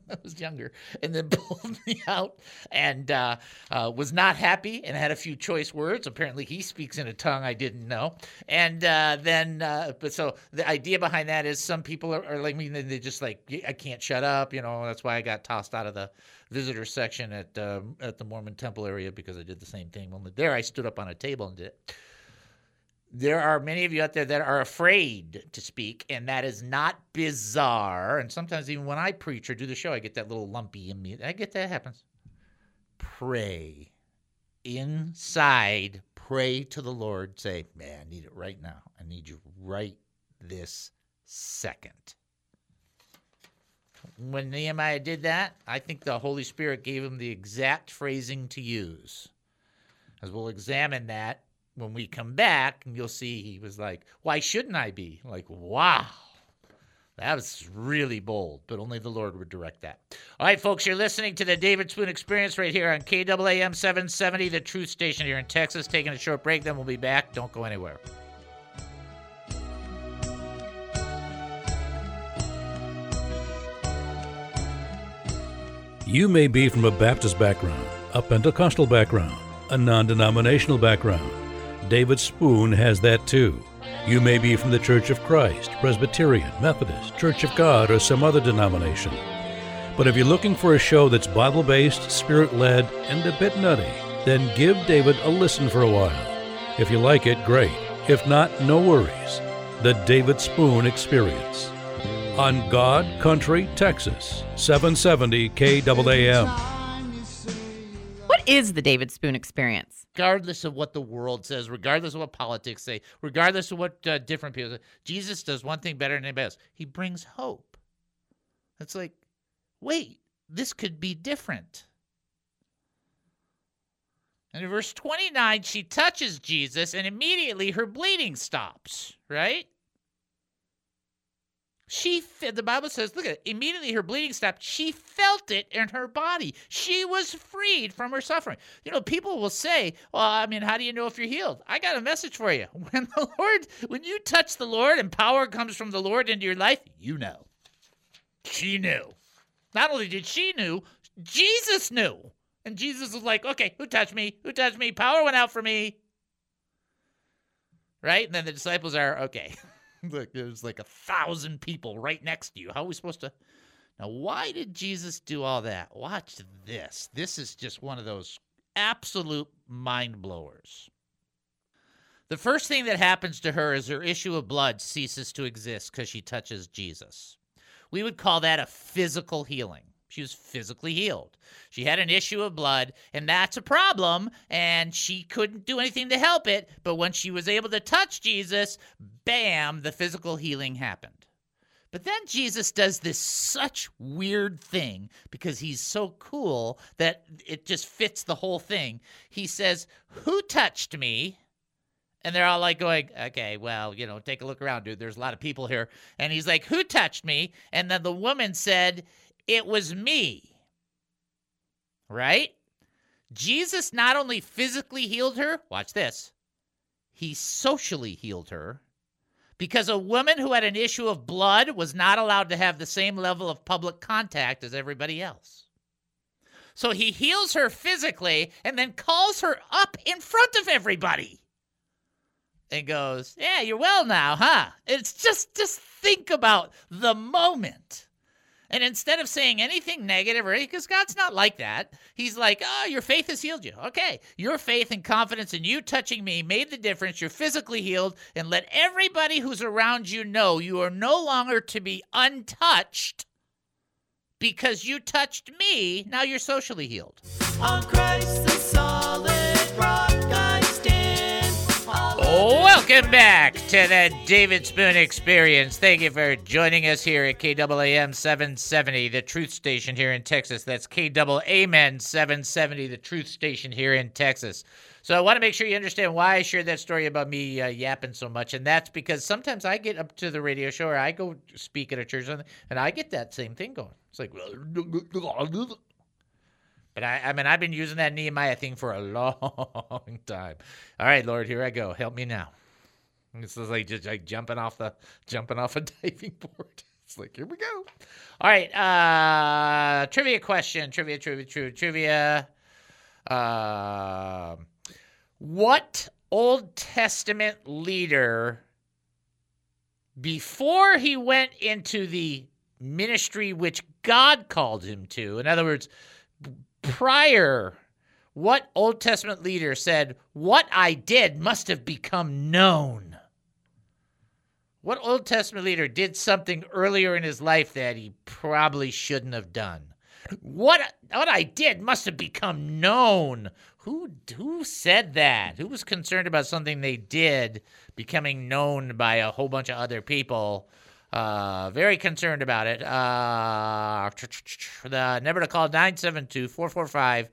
[0.09, 2.39] I was younger, and then pulled me out,
[2.71, 3.37] and uh,
[3.71, 6.07] uh, was not happy, and had a few choice words.
[6.07, 8.15] Apparently, he speaks in a tongue I didn't know,
[8.47, 12.39] and uh, then, uh, but so the idea behind that is some people are, are
[12.39, 14.85] like me, they just like I can't shut up, you know.
[14.85, 16.09] That's why I got tossed out of the
[16.51, 20.13] visitor section at um, at the Mormon Temple area because I did the same thing.
[20.13, 21.95] Only there, I stood up on a table and did it
[23.15, 26.63] there are many of you out there that are afraid to speak, and that is
[26.63, 28.17] not bizarre.
[28.17, 30.89] And sometimes, even when I preach or do the show, I get that little lumpy
[30.89, 31.15] in me.
[31.23, 32.03] I get that happens.
[32.97, 33.91] Pray
[34.63, 36.01] inside.
[36.15, 37.39] Pray to the Lord.
[37.39, 38.81] Say, man, I need it right now.
[38.99, 39.95] I need you right
[40.41, 40.89] this
[41.25, 42.15] second.
[44.17, 48.61] When Nehemiah did that, I think the Holy Spirit gave him the exact phrasing to
[48.61, 49.29] use.
[50.21, 51.43] As we'll examine that
[51.75, 55.21] when we come back, you'll see he was like, Why shouldn't I be?
[55.23, 56.05] Like, wow.
[57.17, 59.99] That was really bold, but only the Lord would direct that.
[60.39, 64.49] All right, folks, you're listening to the David Spoon Experience right here on KAAM 770,
[64.49, 65.85] the truth station here in Texas.
[65.85, 67.31] Taking a short break, then we'll be back.
[67.31, 67.99] Don't go anywhere.
[76.07, 81.42] You may be from a Baptist background, a Pentecostal background, a non denominational background.
[81.89, 83.61] David Spoon has that too.
[84.07, 88.23] You may be from the Church of Christ, Presbyterian, Methodist, Church of God, or some
[88.23, 89.13] other denomination.
[89.95, 93.57] But if you're looking for a show that's Bible based, spirit led, and a bit
[93.57, 93.91] nutty,
[94.25, 96.33] then give David a listen for a while.
[96.79, 97.71] If you like it, great.
[98.07, 99.41] If not, no worries.
[99.83, 101.69] The David Spoon Experience.
[102.37, 106.47] On God Country, Texas, 770 KAAM.
[108.25, 110.02] What is the David Spoon experience?
[110.15, 114.19] Regardless of what the world says, regardless of what politics say, regardless of what uh,
[114.19, 116.57] different people say, Jesus does one thing better than anybody else.
[116.73, 117.77] He brings hope.
[118.79, 119.13] It's like,
[119.81, 121.87] wait, this could be different.
[124.53, 129.65] And in verse 29, she touches Jesus, and immediately her bleeding stops, right?
[131.95, 134.63] She, the Bible says, look at it, immediately her bleeding stopped.
[134.63, 136.55] She felt it in her body.
[136.67, 138.57] She was freed from her suffering.
[138.83, 141.61] You know, people will say, well, I mean, how do you know if you're healed?
[141.67, 142.65] I got a message for you.
[142.89, 146.47] When the Lord, when you touch the Lord and power comes from the Lord into
[146.47, 147.45] your life, you know.
[148.45, 149.13] She knew.
[149.75, 150.81] Not only did she knew,
[151.21, 152.31] Jesus knew.
[152.65, 154.39] And Jesus was like, okay, who touched me?
[154.41, 154.93] Who touched me?
[154.93, 155.97] Power went out for me.
[158.01, 158.25] Right?
[158.25, 159.53] And then the disciples are, okay.
[160.09, 162.71] Look, there's like a thousand people right next to you.
[162.73, 163.31] How are we supposed to?
[163.99, 165.95] Now, why did Jesus do all that?
[165.95, 167.09] Watch this.
[167.13, 168.39] This is just one of those
[168.75, 170.89] absolute mind blowers.
[172.29, 175.91] The first thing that happens to her is her issue of blood ceases to exist
[175.91, 177.37] because she touches Jesus.
[177.91, 179.83] We would call that a physical healing.
[180.07, 181.37] She was physically healed.
[181.69, 186.09] She had an issue of blood, and that's a problem, and she couldn't do anything
[186.09, 186.69] to help it.
[186.83, 188.77] But when she was able to touch Jesus,
[189.25, 191.25] bam, the physical healing happened.
[191.91, 197.85] But then Jesus does this such weird thing because he's so cool that it just
[197.85, 198.99] fits the whole thing.
[199.29, 201.37] He says, Who touched me?
[202.23, 204.97] And they're all like going, okay, well, you know, take a look around, dude.
[204.97, 205.89] There's a lot of people here.
[206.17, 207.51] And he's like, who touched me?
[207.73, 209.03] And then the woman said,
[209.45, 210.43] it was me.
[212.09, 212.51] Right?
[213.33, 216.31] Jesus not only physically healed her, watch this,
[217.11, 218.81] he socially healed her
[219.63, 222.85] because a woman who had an issue of blood was not allowed to have the
[222.85, 225.67] same level of public contact as everybody else.
[226.75, 231.39] So he heals her physically and then calls her up in front of everybody
[232.71, 238.09] and goes, "Yeah, you're well now, huh?" It's just just think about the moment.
[238.73, 242.85] And instead of saying anything negative or because God's not like that, He's like, oh,
[242.87, 243.73] your faith has healed you.
[243.85, 244.19] Okay.
[244.35, 247.21] Your faith and confidence in you touching me made the difference.
[247.21, 248.17] You're physically healed.
[248.35, 253.27] And let everybody who's around you know you are no longer to be untouched
[254.39, 257.21] because you touched me, now you're socially healed.
[262.85, 265.77] Welcome back to the David Spoon Experience.
[265.77, 270.65] Thank you for joining us here at KAAM 770, the truth station here in Texas.
[270.65, 274.65] That's KAAM 770, the truth station here in Texas.
[275.01, 277.61] So I want to make sure you understand why I shared that story about me
[277.61, 280.89] uh, yapping so much, and that's because sometimes I get up to the radio show
[280.89, 283.95] or I go speak at a church and I get that same thing going.
[284.09, 284.33] It's like,
[286.93, 290.57] but I, I mean, I've been using that Nehemiah thing for a long time.
[290.99, 291.93] All right, Lord, here I go.
[291.93, 292.49] Help me now.
[293.41, 294.93] Is like just like jumping off the
[295.25, 296.83] jumping off a diving board.
[297.05, 297.85] It's like here we go.
[298.41, 302.47] All right, uh, trivia question, trivia, trivia, trivia, trivia.
[303.27, 304.67] Um,
[305.39, 308.63] what Old Testament leader,
[310.19, 312.45] before he went into the
[312.79, 315.89] ministry which God called him to, in other words,
[316.81, 317.73] prior,
[318.33, 323.12] what Old Testament leader said, What I did must have become known?
[324.83, 329.53] What Old Testament leader did something earlier in his life that he probably shouldn't have
[329.53, 329.93] done?
[330.41, 333.49] What what I did must have become known.
[333.77, 335.57] Who who said that?
[335.57, 337.61] Who was concerned about something they did
[337.95, 340.67] becoming known by a whole bunch of other people?
[341.13, 342.83] Uh, very concerned about it.
[342.83, 344.09] Uh,
[344.83, 347.29] the number to call 972 445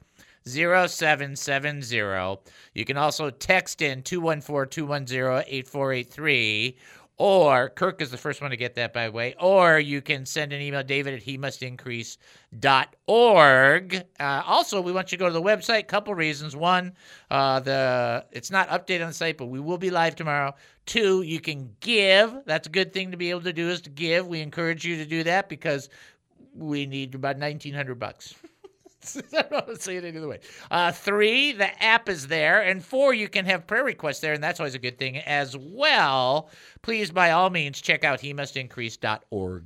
[0.46, 2.40] 0770.
[2.74, 6.76] You can also text in 214 210 8483.
[7.20, 9.34] Or Kirk is the first one to get that, by the way.
[9.38, 12.16] Or you can send an email, David at he must increase.org.
[14.18, 15.86] Uh, also, we want you to go to the website.
[15.86, 16.56] Couple reasons.
[16.56, 16.94] One,
[17.30, 20.54] uh, the it's not updated on the site, but we will be live tomorrow.
[20.86, 22.34] Two, you can give.
[22.46, 24.26] That's a good thing to be able to do is to give.
[24.26, 25.90] We encourage you to do that because
[26.54, 28.34] we need about nineteen hundred bucks.
[29.32, 30.40] I don't how to say it any other way.
[30.70, 32.62] Uh, three, the app is there.
[32.62, 35.56] And four, you can have prayer requests there, and that's always a good thing as
[35.56, 36.50] well.
[36.82, 39.64] Please, by all means, check out he must increase.org.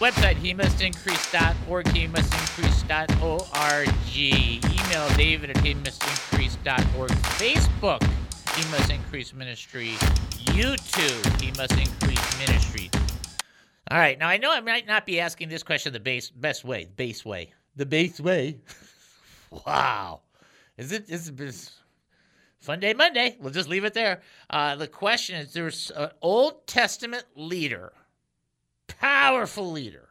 [0.00, 3.88] Website, he must increase.org, he must increase.org.
[4.16, 7.10] Email David at he must increase.org.
[7.10, 8.02] Facebook,
[8.56, 9.90] he must increase ministry.
[10.54, 12.90] YouTube, he must increase ministry.
[13.90, 16.64] All right, now I know I might not be asking this question the base, best
[16.64, 18.58] way, the base way the base way.
[19.66, 20.20] wow.
[20.76, 21.10] Is it?
[21.10, 21.70] is it
[22.60, 23.36] fun day Monday?
[23.40, 24.22] We'll just leave it there.
[24.48, 27.92] Uh, the question is there's an Old Testament leader,
[28.86, 30.08] powerful leader,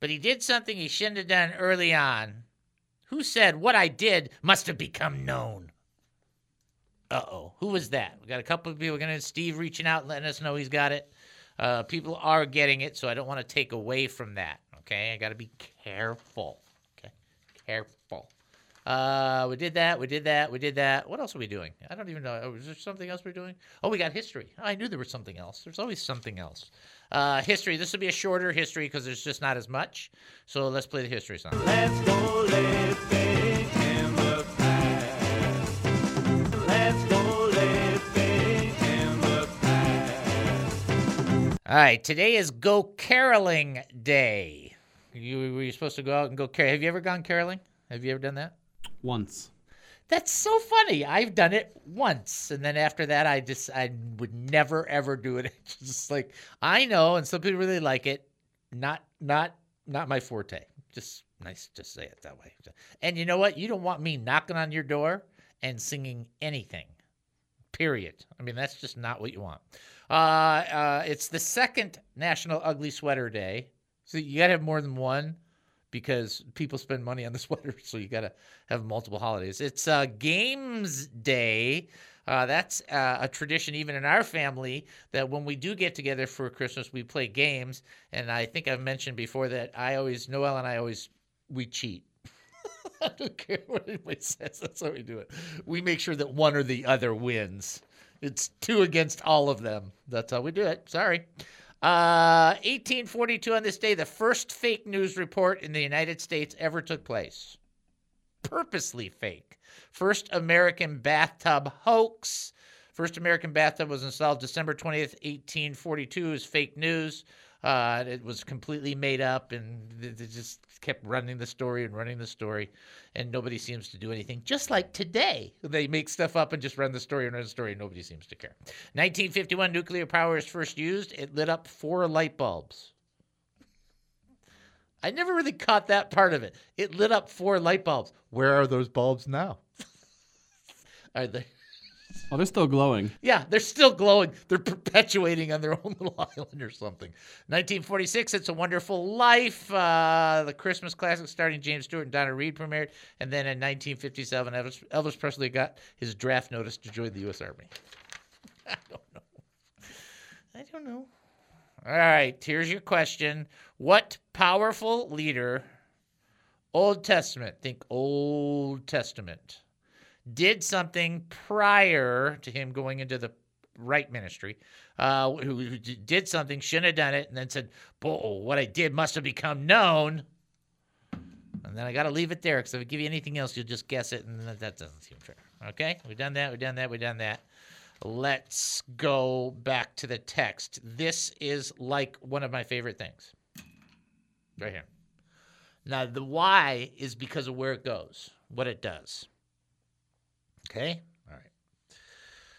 [0.00, 2.44] but he did something he shouldn't have done early on.
[3.06, 5.70] Who said what I did must have become known?
[7.10, 7.52] Uh oh.
[7.60, 8.18] Who was that?
[8.20, 8.94] We got a couple of people.
[8.94, 11.12] We're gonna Steve reaching out, letting us know he's got it.
[11.58, 14.58] Uh, people are getting it, so I don't want to take away from that.
[14.86, 15.50] Okay, I got to be
[15.82, 16.58] careful.
[16.98, 17.12] Okay,
[17.66, 18.28] careful.
[18.86, 19.98] Uh, we did that.
[19.98, 20.52] We did that.
[20.52, 21.08] We did that.
[21.08, 21.72] What else are we doing?
[21.88, 22.38] I don't even know.
[22.42, 23.54] Oh, was there something else we're doing?
[23.82, 24.48] Oh, we got history.
[24.62, 25.62] I knew there was something else.
[25.64, 26.70] There's always something else.
[27.10, 27.78] Uh, history.
[27.78, 30.10] This will be a shorter history because there's just not as much.
[30.44, 31.52] So let's play the history song.
[31.64, 35.84] Let's go living in the past.
[36.66, 41.60] Let's go living in the past.
[41.66, 42.04] All right.
[42.04, 44.73] Today is Go Caroling Day.
[45.14, 46.72] You were you supposed to go out and go carol?
[46.72, 47.60] Have you ever gone caroling?
[47.90, 48.56] Have you ever done that?
[49.02, 49.50] Once.
[50.08, 51.04] That's so funny.
[51.04, 55.38] I've done it once, and then after that, I just I would never ever do
[55.38, 55.52] it.
[55.64, 58.28] It's just like I know, and some people really like it.
[58.72, 59.54] Not not
[59.86, 60.64] not my forte.
[60.92, 62.52] Just nice to say it that way.
[63.02, 63.56] And you know what?
[63.56, 65.24] You don't want me knocking on your door
[65.62, 66.86] and singing anything.
[67.72, 68.24] Period.
[68.38, 69.60] I mean, that's just not what you want.
[70.10, 73.68] Uh, uh, it's the second National Ugly Sweater Day.
[74.04, 75.36] So you got to have more than one
[75.90, 77.74] because people spend money on the sweater.
[77.82, 78.32] So you got to
[78.66, 79.60] have multiple holidays.
[79.60, 81.88] It's uh, Games Day.
[82.26, 86.26] Uh, that's uh, a tradition even in our family that when we do get together
[86.26, 87.82] for Christmas, we play games.
[88.12, 91.10] And I think I've mentioned before that I always, Noelle and I always,
[91.50, 92.02] we cheat.
[93.02, 94.58] I don't care what anybody says.
[94.60, 95.30] That's how we do it.
[95.66, 97.82] We make sure that one or the other wins.
[98.22, 99.92] It's two against all of them.
[100.08, 100.88] That's how we do it.
[100.88, 101.26] Sorry.
[101.84, 106.80] Uh, 1842 on this day, the first fake news report in the United States ever
[106.80, 107.58] took place.
[108.42, 109.58] Purposely fake.
[109.92, 112.54] First American bathtub hoax.
[112.94, 117.26] First American bathtub was installed December 20th, 1842 is fake news.
[117.64, 122.18] Uh, it was completely made up, and they just kept running the story and running
[122.18, 122.70] the story,
[123.16, 124.42] and nobody seems to do anything.
[124.44, 127.48] Just like today, they make stuff up and just run the story and run the
[127.48, 128.54] story, and nobody seems to care.
[128.92, 131.14] 1951, nuclear power is first used.
[131.14, 132.92] It lit up four light bulbs.
[135.02, 136.54] I never really caught that part of it.
[136.76, 138.12] It lit up four light bulbs.
[138.28, 139.60] Where are those bulbs now?
[141.14, 141.46] are they?
[142.30, 143.10] Oh, they're still glowing.
[143.22, 144.32] Yeah, they're still glowing.
[144.48, 147.10] They're perpetuating on their own little island or something.
[147.48, 149.72] 1946, It's a Wonderful Life.
[149.72, 152.88] Uh, the Christmas classic starring James Stewart and Donna Reed premiered.
[153.20, 157.40] And then in 1957, Elvis, Elvis Presley got his draft notice to join the U.S.
[157.40, 157.64] Army.
[158.66, 159.20] I don't know.
[160.54, 161.06] I don't know.
[161.86, 163.46] All right, here's your question.
[163.76, 165.62] What powerful leader,
[166.72, 169.60] Old Testament, think Old Testament,
[170.32, 173.32] did something prior to him going into the
[173.78, 174.56] right ministry,
[174.98, 177.70] uh, who, who did something, shouldn't have done it, and then said,
[178.04, 180.22] "Oh, what I did must have become known."
[181.64, 183.56] And then I got to leave it there because if I give you anything else,
[183.56, 185.36] you'll just guess it, and that, that doesn't seem fair.
[185.70, 186.50] Okay, we've done that.
[186.50, 186.90] We've done that.
[186.90, 187.40] We've done that.
[188.04, 190.80] Let's go back to the text.
[190.82, 193.32] This is like one of my favorite things.
[194.58, 194.84] Right here.
[195.86, 199.26] Now, the why is because of where it goes, what it does.
[200.74, 201.02] Okay?
[201.28, 201.50] All right.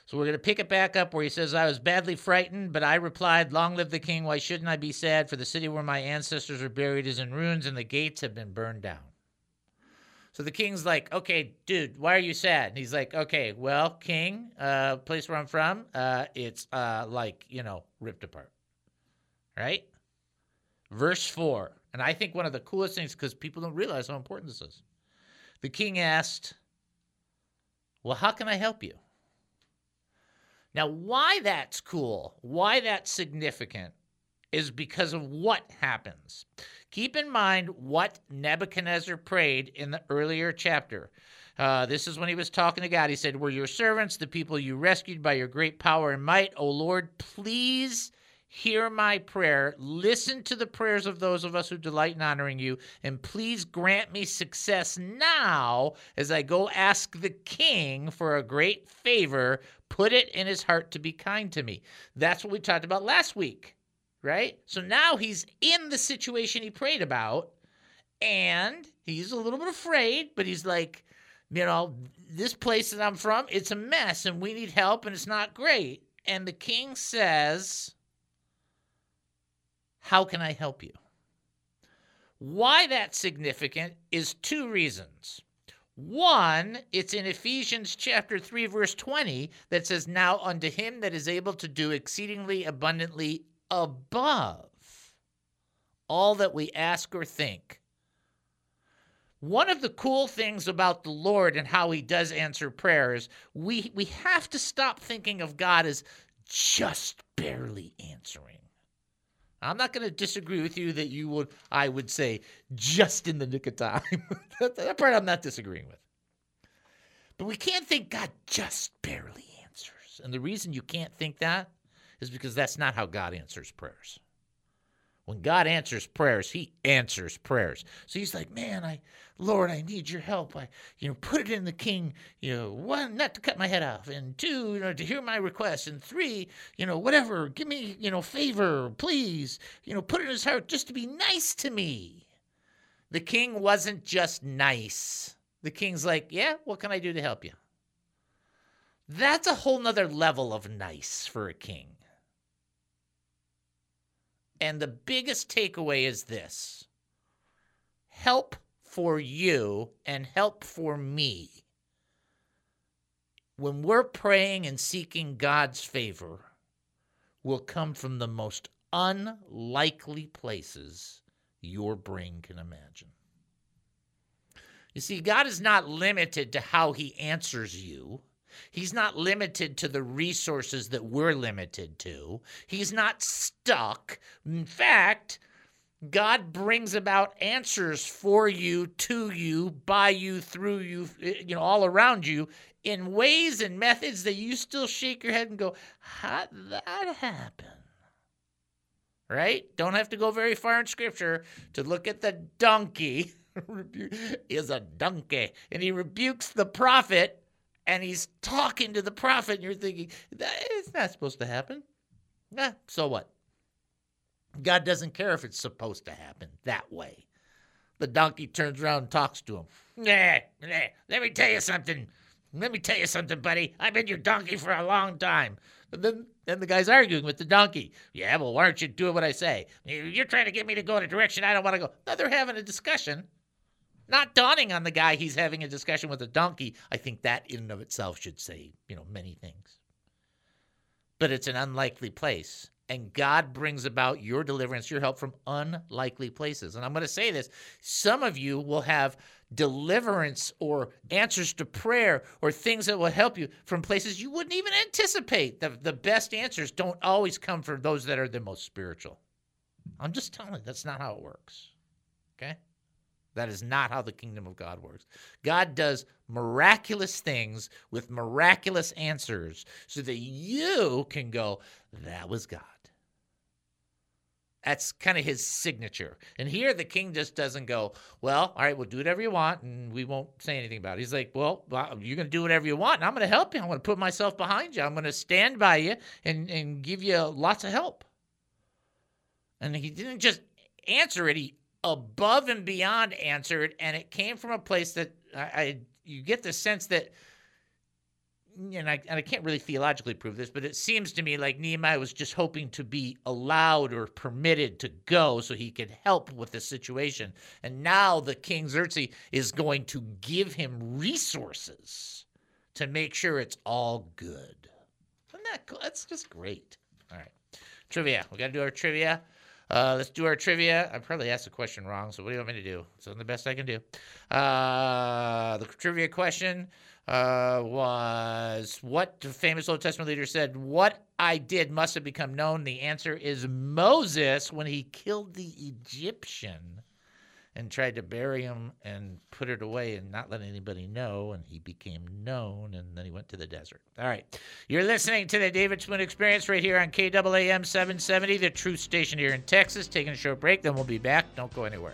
[0.06, 2.72] So we're going to pick it back up where he says, I was badly frightened,
[2.72, 4.24] but I replied, Long live the king.
[4.24, 5.30] Why shouldn't I be sad?
[5.30, 8.34] For the city where my ancestors are buried is in ruins, and the gates have
[8.34, 9.00] been burned down.
[10.36, 12.68] So the king's like, okay, dude, why are you sad?
[12.68, 17.46] And he's like, okay, well, king, uh, place where I'm from, uh, it's uh, like,
[17.48, 18.52] you know, ripped apart.
[19.58, 19.86] Right?
[20.92, 21.72] Verse 4.
[21.94, 24.62] And I think one of the coolest things, because people don't realize how important this
[24.62, 24.82] is.
[25.62, 26.54] The king asked,
[28.06, 28.94] well, how can I help you?
[30.76, 33.96] Now, why that's cool, why that's significant,
[34.52, 36.46] is because of what happens.
[36.92, 41.10] Keep in mind what Nebuchadnezzar prayed in the earlier chapter.
[41.58, 43.10] Uh, this is when he was talking to God.
[43.10, 46.54] He said, We're your servants, the people you rescued by your great power and might.
[46.58, 48.12] O Lord, please
[48.56, 49.76] hear my prayer.
[49.78, 52.78] Listen to the prayers of those of us who delight in honoring you.
[53.04, 58.90] And please grant me success now as I go ask the king for a great
[58.90, 59.62] favor.
[59.90, 61.82] Put it in his heart to be kind to me.
[62.16, 63.76] That's what we talked about last week
[64.26, 64.58] right?
[64.66, 67.52] So now he's in the situation he prayed about,
[68.22, 71.06] and he's a little bit afraid, but he's like,
[71.52, 71.94] you know,
[72.28, 75.54] this place that I'm from, it's a mess, and we need help, and it's not
[75.54, 76.04] great.
[76.26, 77.94] And the king says,
[80.06, 80.94] How can I help you?
[82.38, 85.42] Why that's significant is two reasons.
[85.96, 91.28] One, it's in Ephesians chapter 3, verse 20, that says, Now unto him that is
[91.28, 94.70] able to do exceedingly abundantly above
[96.08, 97.82] all that we ask or think.
[99.40, 103.92] One of the cool things about the Lord and how he does answer prayers, we,
[103.96, 106.04] we have to stop thinking of God as
[106.48, 108.60] just barely answering.
[109.70, 112.42] I'm not going to disagree with you that you would, I would say,
[112.74, 114.02] just in the nick of time.
[114.60, 116.00] that, part I'm not disagreeing with.
[117.38, 120.22] But we can't think God just barely answers.
[120.24, 121.70] And the reason you can't think that
[122.22, 124.20] is because that's not how God answers prayers.
[125.26, 127.84] When God answers prayers, He answers prayers.
[128.06, 129.02] So He's like, man, I,
[129.38, 130.56] Lord, I need your help.
[130.56, 130.70] I,
[131.00, 132.14] you know, put it in the King.
[132.40, 135.22] You know, one, not to cut my head off, and two, you know, to hear
[135.22, 139.60] my request, and three, you know, whatever, give me, you know, favor, please.
[139.84, 142.28] You know, put it in His heart just to be nice to me.
[143.12, 145.36] The King wasn't just nice.
[145.64, 147.52] The King's like, yeah, what can I do to help you?
[149.08, 151.88] That's a whole nother level of nice for a king.
[154.60, 156.88] And the biggest takeaway is this
[158.08, 158.56] help
[158.96, 161.50] for you and help for me.
[163.58, 166.40] When we're praying and seeking God's favor,
[167.44, 171.22] will come from the most unlikely places
[171.60, 173.10] your brain can imagine.
[174.94, 178.22] You see, God is not limited to how He answers you.
[178.72, 182.40] He's not limited to the resources that we're limited to.
[182.66, 184.20] He's not stuck.
[184.46, 185.40] In fact,
[186.12, 191.62] God brings about answers for you, to you, by you, through you, eh, you know,
[191.62, 192.48] all around you
[192.84, 197.68] in ways and methods that you still shake your head and go, How'd that happen?
[199.30, 199.66] Right?
[199.76, 203.34] Don't have to go very far in scripture to look at the donkey.
[204.50, 205.52] is a donkey.
[205.72, 207.42] And he rebukes the prophet
[207.88, 211.84] and he's talking to the prophet, and you're thinking, it's not supposed to happen.
[212.52, 213.30] Yeah, so what?
[214.62, 217.26] God doesn't care if it's supposed to happen that way.
[218.00, 219.66] The donkey turns around and talks to him.
[219.96, 220.80] Nah, nah,
[221.10, 222.08] let me tell you something.
[222.54, 223.74] Let me tell you something, buddy.
[223.80, 225.58] I've been your donkey for a long time.
[225.92, 227.94] And then, then the guy's arguing with the donkey.
[228.14, 229.68] Yeah, well, why aren't you doing what I say?
[229.86, 231.80] You- You're trying to get me to go in a direction I don't want to
[231.80, 231.92] go.
[232.08, 233.26] No, they're having a discussion.
[234.08, 236.76] Not dawning on the guy he's having a discussion with a donkey.
[236.92, 239.80] I think that in and of itself should say, you know, many things.
[241.18, 242.70] But it's an unlikely place.
[242.88, 246.76] And God brings about your deliverance, your help from unlikely places.
[246.76, 247.50] And I'm going to say this
[247.82, 249.18] some of you will have
[249.54, 254.54] deliverance or answers to prayer or things that will help you from places you wouldn't
[254.54, 255.60] even anticipate.
[255.60, 259.20] The, the best answers don't always come from those that are the most spiritual.
[260.00, 261.70] I'm just telling you, that's not how it works.
[262.38, 262.56] Okay?
[263.36, 265.06] That is not how the kingdom of God works.
[265.44, 271.60] God does miraculous things with miraculous answers so that you can go,
[272.06, 272.62] that was God.
[274.66, 276.18] That's kind of his signature.
[276.40, 279.62] And here the king just doesn't go, well, all right, we'll do whatever you want
[279.62, 281.02] and we won't say anything about it.
[281.02, 281.64] He's like, well,
[282.00, 283.62] you're going to do whatever you want and I'm going to help you.
[283.62, 284.82] I'm going to put myself behind you.
[284.82, 288.04] I'm going to stand by you and, and give you lots of help.
[289.62, 290.42] And he didn't just
[290.88, 293.76] answer it, he above and beyond answered.
[293.80, 297.12] And it came from a place that I, I you get the sense that
[298.58, 301.60] and I, and I can't really theologically prove this, but it seems to me like
[301.60, 306.32] Nehemiah was just hoping to be allowed or permitted to go so he could help
[306.34, 307.34] with the situation.
[307.64, 312.26] And now the king Xerxes is going to give him resources
[312.76, 314.70] to make sure it's all good.
[315.34, 315.80] Isn't that cool?
[315.82, 316.78] That's just great.
[317.12, 317.32] All right.
[317.90, 318.26] Trivia.
[318.32, 319.22] We got to do our trivia.
[319.72, 320.92] Uh, let's do our trivia.
[320.94, 322.86] I probably asked the question wrong, so what do you want me to do?
[323.00, 323.80] So the best I can do.
[324.30, 326.68] Uh, the trivia question
[327.08, 332.34] uh, was what the famous Old Testament leader said, What I did must have become
[332.34, 332.64] known.
[332.64, 336.82] The answer is Moses when he killed the Egyptian
[337.58, 341.32] and tried to bury him and put it away and not let anybody know.
[341.32, 343.82] And he became known and then he went to the desert.
[343.98, 344.26] All right.
[344.68, 349.20] You're listening to the David Spoon Experience right here on KAAM 770, the truth station
[349.20, 349.88] here in Texas.
[349.88, 351.34] Taking a short break, then we'll be back.
[351.36, 351.94] Don't go anywhere.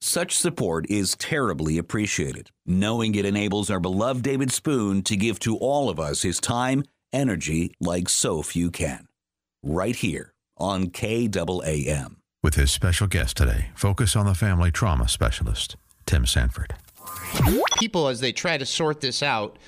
[0.00, 5.56] Such support is terribly appreciated, knowing it enables our beloved David Spoon to give to
[5.56, 9.08] all of us his time, energy like so few can.
[9.64, 12.16] Right here on KAAM.
[12.44, 15.76] With his special guest today, focus on the family trauma specialist,
[16.06, 16.74] Tim Sanford.
[17.78, 19.58] people as they try to sort this out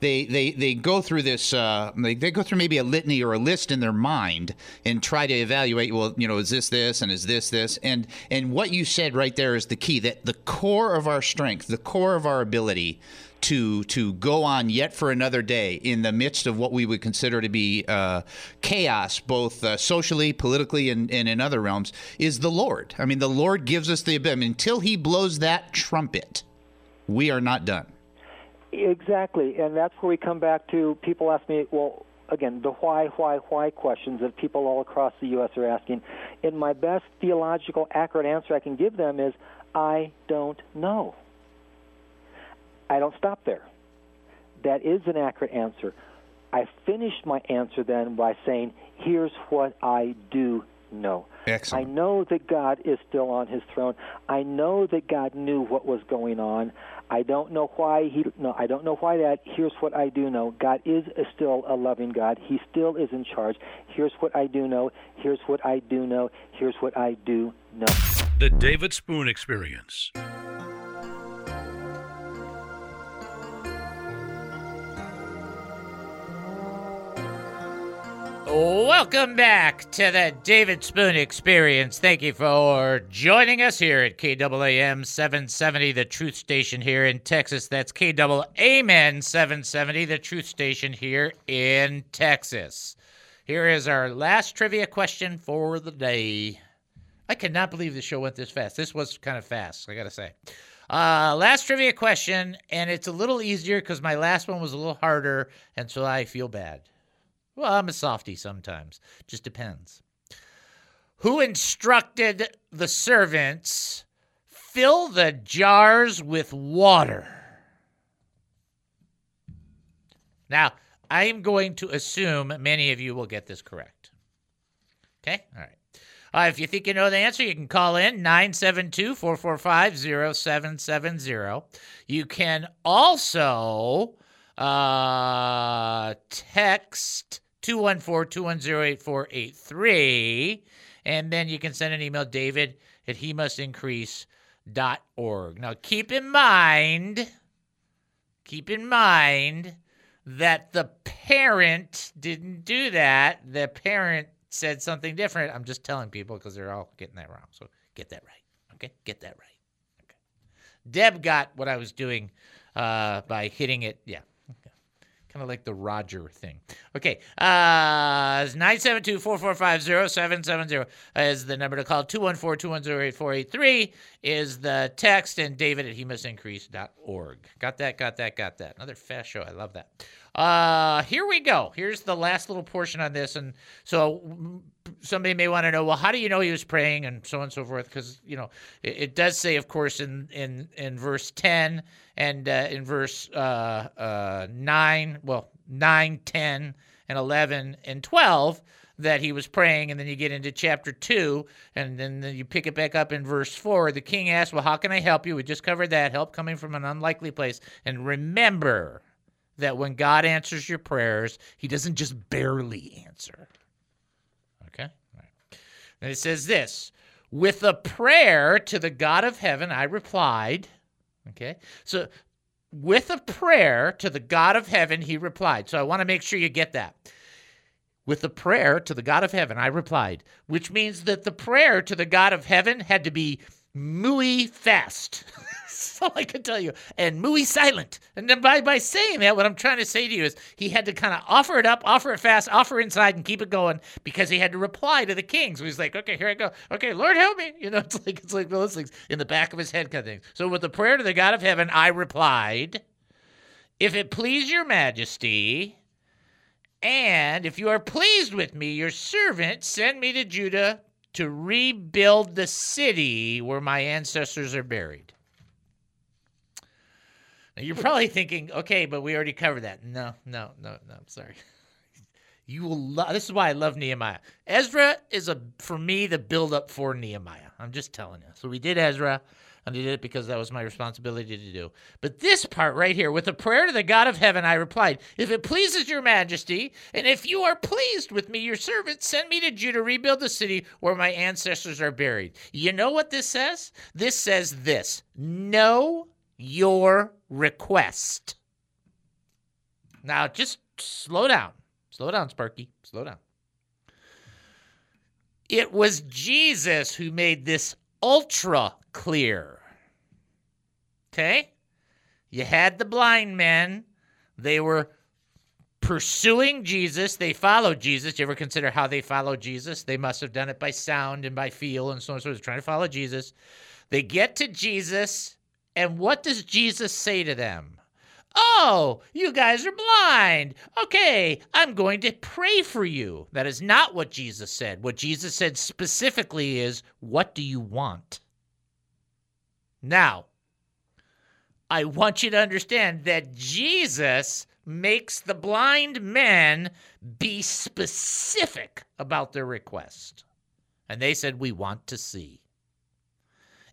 [0.00, 3.32] they they, they go through this uh, they, they go through maybe a litany or
[3.32, 7.02] a list in their mind and try to evaluate well you know is this this
[7.02, 10.24] and is this this and and what you said right there is the key that
[10.24, 13.00] the core of our strength the core of our ability
[13.40, 17.00] to to go on yet for another day in the midst of what we would
[17.00, 18.22] consider to be uh,
[18.60, 22.94] chaos, both uh, socially, politically, and, and in other realms, is the Lord.
[22.98, 24.32] I mean, the Lord gives us the ability.
[24.32, 26.42] I mean, until He blows that trumpet,
[27.06, 27.86] we are not done.
[28.72, 33.06] Exactly, and that's where we come back to people ask me, well, again, the why,
[33.16, 35.50] why, why questions that people all across the U.S.
[35.56, 36.02] are asking.
[36.42, 39.34] And my best theological, accurate answer I can give them is,
[39.74, 41.14] I don't know.
[42.88, 43.62] I don't stop there.
[44.62, 45.94] That is an accurate answer.
[46.52, 51.26] I finished my answer then by saying, here's what I do know.
[51.46, 51.88] Excellent.
[51.88, 53.94] I know that God is still on his throne.
[54.28, 56.72] I know that God knew what was going on.
[57.10, 59.40] I don't know why he no, I don't know why that.
[59.44, 60.54] Here's what I do know.
[60.60, 61.04] God is
[61.34, 62.38] still a loving God.
[62.40, 63.56] He still is in charge.
[63.88, 64.92] Here's what I do know.
[65.16, 66.30] Here's what I do know.
[66.52, 67.86] Here's what I do know.
[68.38, 70.12] The David Spoon Experience.
[78.52, 82.00] Welcome back to the David Spoon Experience.
[82.00, 87.68] Thank you for joining us here at KAAM 770, the truth station here in Texas.
[87.68, 92.96] That's KAAM 770, the truth station here in Texas.
[93.44, 96.58] Here is our last trivia question for the day.
[97.28, 98.76] I cannot believe the show went this fast.
[98.76, 100.32] This was kind of fast, I got to say.
[100.90, 104.76] Uh, last trivia question, and it's a little easier because my last one was a
[104.76, 106.89] little harder, and so I feel bad.
[107.60, 109.00] Well, I'm a softy sometimes.
[109.26, 110.02] Just depends.
[111.16, 114.06] Who instructed the servants
[114.48, 117.28] fill the jars with water?
[120.48, 120.72] Now,
[121.10, 124.10] I am going to assume many of you will get this correct.
[125.22, 125.44] Okay?
[125.54, 125.76] All right.
[126.32, 131.60] Uh, if you think you know the answer, you can call in 972 445 0770.
[132.06, 134.14] You can also
[134.56, 140.64] uh, text 214 210 8483.
[141.04, 142.76] And then you can send an email, david
[143.08, 144.26] at he must increase.org.
[145.60, 147.28] Now, keep in mind,
[148.44, 149.74] keep in mind
[150.26, 153.40] that the parent didn't do that.
[153.50, 155.54] The parent said something different.
[155.54, 157.46] I'm just telling people because they're all getting that wrong.
[157.50, 158.74] So get that right.
[158.74, 158.92] Okay?
[159.04, 159.58] Get that right.
[160.02, 160.16] Okay.
[160.90, 162.30] Deb got what I was doing
[162.76, 164.00] uh, by hitting it.
[164.04, 164.20] Yeah.
[165.40, 166.60] Kind of like the Roger thing.
[166.94, 167.20] Okay.
[167.38, 170.84] Uh, 972-445-0770
[171.16, 172.04] is the number to call.
[172.04, 175.38] 214-210-8483 is the text.
[175.38, 177.38] And David at he must increase.org.
[177.58, 178.76] Got that, got that, got that.
[178.76, 179.40] Another fast show.
[179.40, 179.88] I love that.
[180.34, 181.72] Uh, here we go.
[181.74, 183.36] Here's the last little portion on this.
[183.36, 183.54] And
[183.84, 184.60] so mm,
[185.00, 187.38] somebody may want to know, well, how do you know he was praying and so
[187.38, 187.86] on and so forth?
[187.86, 188.50] Because, you know,
[188.82, 191.82] it, it, does say, of course, in, in, in verse 10
[192.16, 196.74] and uh, in verse uh, uh, 9, well, 9, 10,
[197.08, 198.60] and 11 and 12
[198.98, 199.90] that he was praying.
[199.90, 203.12] And then you get into chapter 2, and then, then you pick it back up
[203.12, 203.92] in verse 4.
[203.92, 205.34] The king asked, Well, how can I help you?
[205.34, 206.12] We just covered that.
[206.12, 207.60] Help coming from an unlikely place.
[207.84, 209.02] And remember,
[209.60, 213.48] that when God answers your prayers, He doesn't just barely answer.
[214.66, 214.88] Okay?
[216.00, 216.92] And it says this
[217.30, 220.68] With a prayer to the God of heaven, I replied.
[221.30, 221.56] Okay?
[221.84, 222.08] So,
[222.72, 225.68] with a prayer to the God of heaven, he replied.
[225.68, 226.96] So, I want to make sure you get that.
[228.06, 231.82] With a prayer to the God of heaven, I replied, which means that the prayer
[231.82, 233.40] to the God of heaven had to be
[233.74, 235.24] muy fast.
[235.80, 236.72] That's all I can tell you.
[236.98, 238.00] And muy silent.
[238.16, 240.68] And then by, by saying that, what I'm trying to say to you is he
[240.68, 243.48] had to kind of offer it up, offer it fast, offer inside, and keep it
[243.48, 245.56] going because he had to reply to the king.
[245.56, 246.50] So he's like, okay, here I go.
[246.70, 247.54] Okay, Lord help me.
[247.58, 250.00] You know, it's like it's like those things in the back of his head kind
[250.00, 250.20] of thing.
[250.34, 252.82] So with the prayer to the God of heaven, I replied,
[253.78, 255.78] If it please your majesty,
[256.82, 260.80] and if you are pleased with me, your servant, send me to Judah
[261.14, 265.12] to rebuild the city where my ancestors are buried.
[267.56, 269.84] Now you're probably thinking, okay, but we already covered that.
[269.84, 270.94] No, no, no, no.
[270.94, 271.34] I'm sorry.
[272.46, 273.06] You will.
[273.12, 274.18] This is why I love Nehemiah.
[274.44, 277.50] Ezra is a for me the build up for Nehemiah.
[277.60, 278.26] I'm just telling you.
[278.34, 279.22] So we did Ezra.
[279.70, 281.70] And I did it because that was my responsibility to do.
[282.00, 284.98] But this part right here, with a prayer to the God of heaven, I replied,
[285.16, 289.28] If it pleases your majesty, and if you are pleased with me, your servant, send
[289.28, 292.32] me to Judah, to rebuild the city where my ancestors are buried.
[292.52, 293.70] You know what this says?
[293.94, 298.34] This says this Know your request.
[300.02, 301.52] Now, just slow down.
[301.90, 302.70] Slow down, Sparky.
[302.82, 303.18] Slow down.
[305.48, 309.59] It was Jesus who made this ultra clear.
[311.12, 311.52] Okay?
[312.30, 313.84] You had the blind men.
[314.38, 314.90] They were
[315.80, 317.16] pursuing Jesus.
[317.16, 318.18] They followed Jesus.
[318.18, 319.82] You ever consider how they followed Jesus?
[319.82, 322.42] They must have done it by sound and by feel and so on so forth,
[322.42, 323.32] trying to follow Jesus.
[323.90, 325.36] They get to Jesus,
[325.74, 327.76] and what does Jesus say to them?
[328.36, 330.54] Oh, you guys are blind.
[330.84, 333.26] Okay, I'm going to pray for you.
[333.32, 334.84] That is not what Jesus said.
[334.84, 338.20] What Jesus said specifically is, What do you want?
[339.82, 340.26] Now,
[341.70, 346.70] I want you to understand that Jesus makes the blind men
[347.18, 350.24] be specific about their request.
[350.88, 352.40] And they said, We want to see.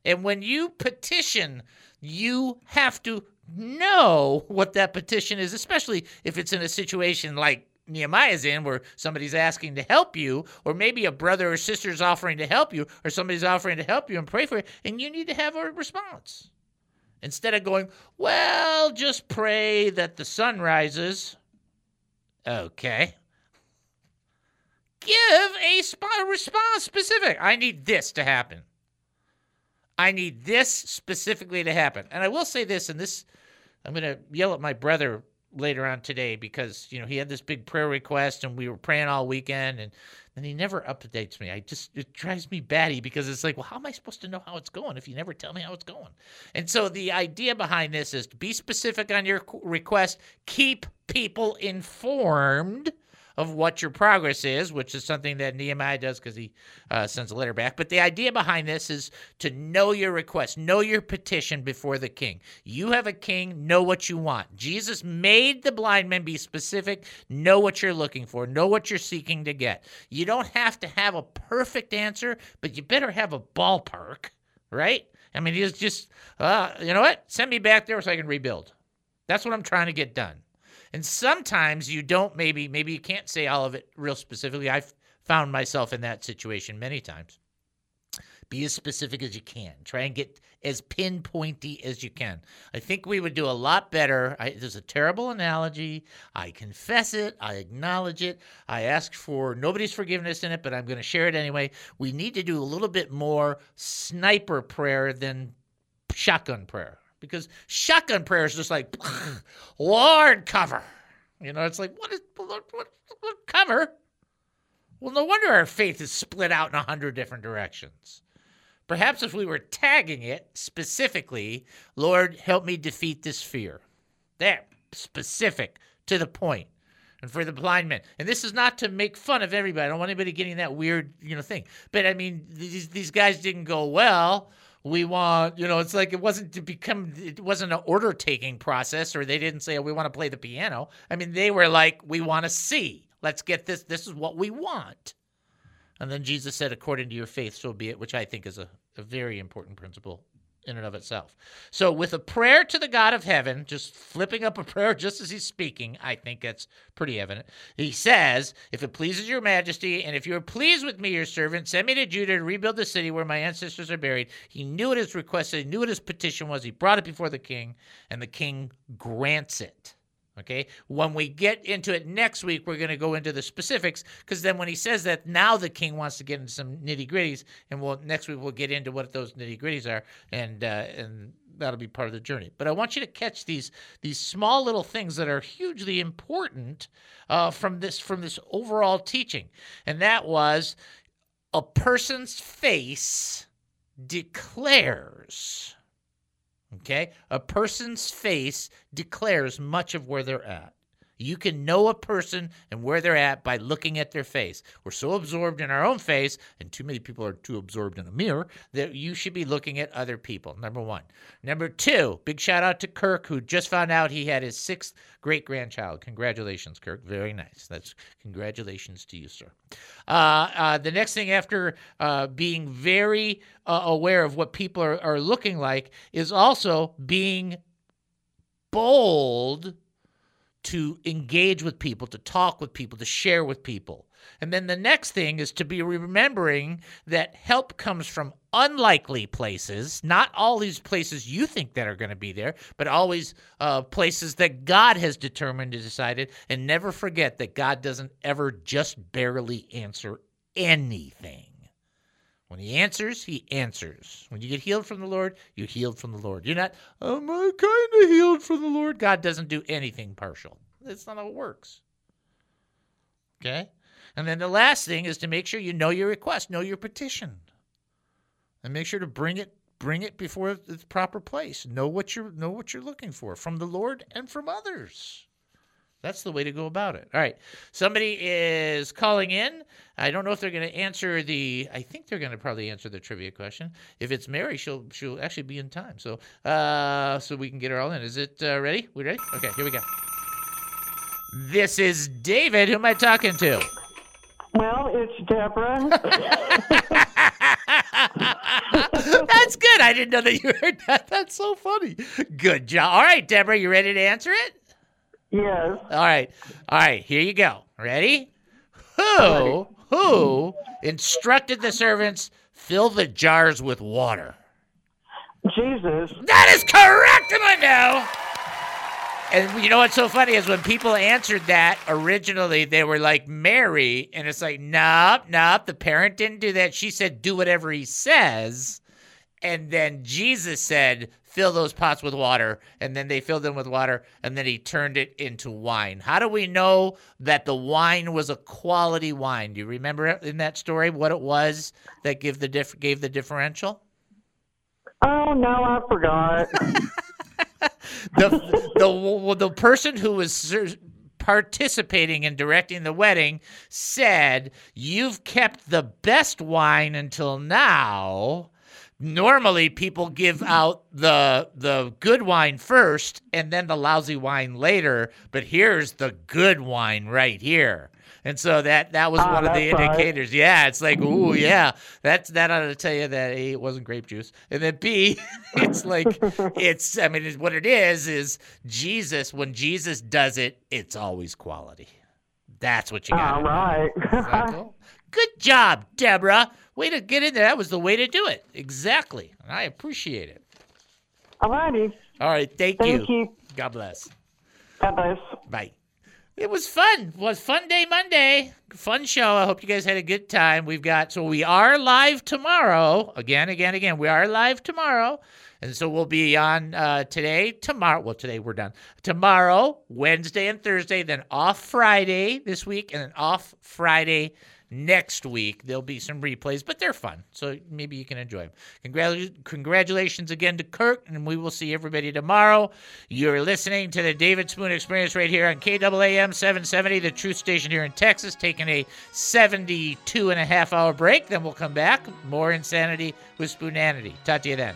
[0.05, 1.63] And when you petition,
[1.99, 3.23] you have to
[3.55, 8.81] know what that petition is, especially if it's in a situation like Nehemiah's in, where
[8.95, 12.85] somebody's asking to help you, or maybe a brother or sister's offering to help you,
[13.03, 15.55] or somebody's offering to help you and pray for you, and you need to have
[15.55, 16.49] a response.
[17.21, 21.35] Instead of going, well, just pray that the sun rises.
[22.47, 23.15] Okay.
[24.99, 27.37] Give a spot response specific.
[27.39, 28.61] I need this to happen.
[29.97, 32.07] I need this specifically to happen.
[32.11, 33.25] And I will say this, and this,
[33.83, 35.23] I'm going to yell at my brother
[35.55, 38.77] later on today because, you know, he had this big prayer request and we were
[38.77, 39.91] praying all weekend and
[40.37, 41.49] then he never updates me.
[41.49, 44.27] I just, it drives me batty because it's like, well, how am I supposed to
[44.27, 46.11] know how it's going if you never tell me how it's going?
[46.53, 51.55] And so the idea behind this is to be specific on your request, keep people
[51.55, 52.91] informed
[53.37, 56.51] of what your progress is, which is something that Nehemiah does because he
[56.89, 57.77] uh, sends a letter back.
[57.77, 62.09] But the idea behind this is to know your request, know your petition before the
[62.09, 62.41] king.
[62.63, 64.55] You have a king, know what you want.
[64.55, 68.97] Jesus made the blind men be specific, know what you're looking for, know what you're
[68.97, 69.83] seeking to get.
[70.09, 74.31] You don't have to have a perfect answer, but you better have a ballpark,
[74.71, 75.05] right?
[75.35, 76.09] I mean, he's just,
[76.39, 77.23] uh, you know what?
[77.27, 78.73] Send me back there so I can rebuild.
[79.27, 80.37] That's what I'm trying to get done.
[80.93, 84.69] And sometimes you don't maybe maybe you can't say all of it real specifically.
[84.69, 87.39] I've found myself in that situation many times.
[88.49, 89.73] Be as specific as you can.
[89.83, 92.39] Try and get as pinpointy as you can.
[92.73, 94.37] I think we would do a lot better.
[94.39, 96.05] I, there's a terrible analogy.
[96.33, 97.35] I confess it.
[97.41, 98.39] I acknowledge it.
[98.69, 101.71] I ask for nobody's forgiveness in it, but I'm going to share it anyway.
[101.97, 105.53] We need to do a little bit more sniper prayer than
[106.13, 108.95] shotgun prayer because shotgun prayer is just like,
[109.79, 110.83] Lord, cover.
[111.41, 112.87] You know, it's like, what is what, what,
[113.19, 113.93] what cover?
[114.99, 118.23] Well, no wonder our faith is split out in a hundred different directions.
[118.87, 121.65] Perhaps if we were tagging it specifically,
[121.95, 123.81] Lord, help me defeat this fear.
[124.37, 124.63] There,
[124.93, 126.67] specific to the point.
[127.21, 128.01] And for the blind men.
[128.19, 129.85] And this is not to make fun of everybody.
[129.85, 131.63] I don't want anybody getting that weird, you know, thing.
[131.91, 134.51] But I mean, these these guys didn't go, well,
[134.83, 138.57] we want you know it's like it wasn't to become it wasn't an order taking
[138.57, 140.89] process or they didn't say oh, we want to play the piano.
[141.09, 143.07] I mean they were like we want to see.
[143.21, 145.13] Let's get this this is what we want.
[145.99, 148.59] And then jesus said according to your faith so be it which i think is
[148.59, 150.23] a, a very important principle
[150.67, 151.35] in and of itself.
[151.71, 155.21] So, with a prayer to the God of heaven, just flipping up a prayer just
[155.21, 157.47] as he's speaking, I think that's pretty evident.
[157.77, 161.25] He says, If it pleases your majesty, and if you are pleased with me, your
[161.25, 164.29] servant, send me to Judah to rebuild the city where my ancestors are buried.
[164.49, 166.63] He knew what his request, he knew what his petition was.
[166.63, 167.75] He brought it before the king,
[168.09, 169.95] and the king grants it.
[170.39, 170.67] Okay.
[170.87, 174.41] When we get into it next week, we're going to go into the specifics because
[174.41, 177.43] then when he says that, now the king wants to get into some nitty gritties,
[177.71, 181.33] and we'll next week we'll get into what those nitty gritties are, and uh, and
[181.57, 182.51] that'll be part of the journey.
[182.57, 183.71] But I want you to catch these
[184.01, 186.87] these small little things that are hugely important
[187.29, 189.49] uh, from this from this overall teaching,
[189.85, 190.75] and that was
[191.53, 193.47] a person's face
[194.05, 195.76] declares
[196.75, 197.11] Okay?
[197.29, 200.73] A person's face declares much of where they're at.
[201.17, 204.63] You can know a person and where they're at by looking at their face.
[204.83, 208.07] We're so absorbed in our own face, and too many people are too absorbed in
[208.07, 210.57] a mirror, that you should be looking at other people.
[210.59, 211.03] Number one.
[211.43, 214.93] Number two, big shout out to Kirk, who just found out he had his sixth
[215.21, 216.01] great grandchild.
[216.01, 217.03] Congratulations, Kirk.
[217.03, 217.67] Very nice.
[217.69, 219.51] That's congratulations to you, sir.
[220.07, 225.03] Uh, uh, the next thing after uh, being very uh, aware of what people are,
[225.03, 227.57] are looking like is also being
[228.71, 229.73] bold
[230.67, 234.05] to engage with people, to talk with people, to share with people.
[234.41, 240.03] And then the next thing is to be remembering that help comes from unlikely places,
[240.03, 243.81] not all these places you think that are going to be there, but always uh,
[243.81, 246.31] places that God has determined and decided.
[246.49, 250.19] And never forget that God doesn't ever just barely answer
[250.55, 251.45] anything.
[252.47, 254.25] When he answers, he answers.
[254.29, 256.45] When you get healed from the Lord, you're healed from the Lord.
[256.45, 258.99] You're not, I'm kind of healed from the Lord.
[258.99, 260.57] God doesn't do anything partial.
[260.81, 261.81] That's not how it works.
[263.41, 263.69] Okay?
[264.15, 266.77] And then the last thing is to make sure you know your request, know your
[266.77, 267.39] petition.
[268.63, 271.65] And make sure to bring it bring it before its proper place.
[271.67, 275.26] Know what you're know what you're looking for from the Lord and from others.
[276.01, 277.07] That's the way to go about it.
[277.13, 277.35] All right.
[277.71, 279.63] Somebody is calling in.
[279.97, 281.67] I don't know if they're going to answer the.
[281.73, 283.71] I think they're going to probably answer the trivia question.
[283.99, 285.97] If it's Mary, she'll she'll actually be in time.
[285.97, 288.01] So uh, so we can get her all in.
[288.03, 288.87] Is it uh, ready?
[288.93, 289.19] We ready?
[289.33, 289.49] Okay.
[289.55, 289.79] Here we go.
[291.51, 292.69] This is David.
[292.69, 293.61] Who am I talking to?
[294.53, 295.89] Well, it's Deborah.
[298.17, 299.81] That's good.
[299.81, 301.07] I didn't know that you heard that.
[301.07, 301.95] That's so funny.
[302.37, 302.93] Good job.
[302.93, 304.53] All right, Deborah, you ready to answer it?
[305.31, 305.77] Yes.
[305.89, 306.29] All right.
[306.69, 307.63] All right, here you go.
[307.77, 308.31] Ready?
[308.95, 310.53] Who who
[310.83, 314.35] instructed the servants fill the jars with water?
[315.55, 316.11] Jesus.
[316.25, 318.27] That is correct, I Mundo.
[319.29, 323.27] And you know what's so funny is when people answered that originally, they were like
[323.27, 326.73] Mary, and it's like, nope, nope, the parent didn't do that.
[326.73, 328.79] She said, do whatever he says.
[329.41, 332.59] And then Jesus said, fill those pots with water.
[332.81, 335.99] And then they filled them with water, and then he turned it into wine.
[335.99, 339.53] How do we know that the wine was a quality wine?
[339.53, 341.73] Do you remember in that story what it was
[342.03, 343.83] that give the diff- gave the differential?
[345.05, 346.47] Oh no, I forgot.
[348.17, 348.29] the
[348.77, 350.75] the the person who was
[351.19, 358.49] participating in directing the wedding said, "You've kept the best wine until now."
[358.99, 365.11] Normally, people give out the the good wine first and then the lousy wine later,
[365.31, 367.91] but here's the good wine right here.
[368.25, 369.91] And so that that was Ah, one of the that's right.
[369.91, 370.33] indicators.
[370.33, 373.85] Yeah, it's like, ooh, yeah, that's that ought to tell you that a it wasn't
[373.85, 375.19] grape juice, and then b
[375.55, 376.17] it's like
[376.57, 379.31] it's I mean it's, what it is is Jesus.
[379.31, 381.87] When Jesus does it, it's always quality.
[382.59, 383.35] That's what you got.
[383.35, 384.65] All right.
[385.11, 386.51] Good job, Deborah.
[386.77, 387.45] Way to get in there.
[387.45, 388.45] That was the way to do it.
[388.53, 389.33] Exactly.
[389.43, 390.43] And I appreciate it.
[391.41, 391.91] All righty.
[392.21, 392.55] All right.
[392.55, 392.97] Thank, you.
[392.97, 393.33] Thank you.
[393.55, 394.07] God bless.
[394.79, 395.17] God bless.
[395.49, 395.71] Bye.
[396.35, 397.13] It was fun.
[397.15, 398.53] It was fun day Monday.
[398.69, 399.33] Fun show.
[399.33, 400.65] I hope you guys had a good time.
[400.65, 403.11] We've got so we are live tomorrow.
[403.15, 403.97] Again, again, again.
[403.97, 405.19] We are live tomorrow.
[405.63, 408.01] And so we'll be on uh, today, tomorrow.
[408.01, 408.73] Well, today we're done.
[409.01, 411.01] Tomorrow, Wednesday, and Thursday.
[411.01, 414.35] Then off Friday this week, and then off Friday
[414.69, 415.63] next week.
[415.65, 417.23] There'll be some replays, but they're fun.
[417.31, 418.51] So maybe you can enjoy them.
[418.85, 422.71] Congratu- congratulations again to Kurt, and we will see everybody tomorrow.
[423.09, 427.71] You're listening to the David Spoon Experience right here on KAAM 770, the truth station
[427.71, 431.27] here in Texas, taking a 72 and a half hour break.
[431.27, 432.07] Then we'll come back.
[432.25, 434.13] More insanity with Spoonanity.
[434.23, 434.75] Talk to you then.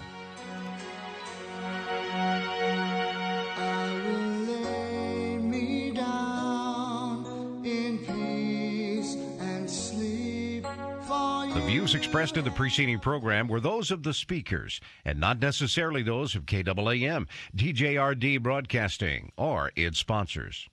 [11.71, 16.35] Views expressed in the preceding program were those of the speakers and not necessarily those
[16.35, 20.67] of KAAM, DJRD Broadcasting, or its sponsors.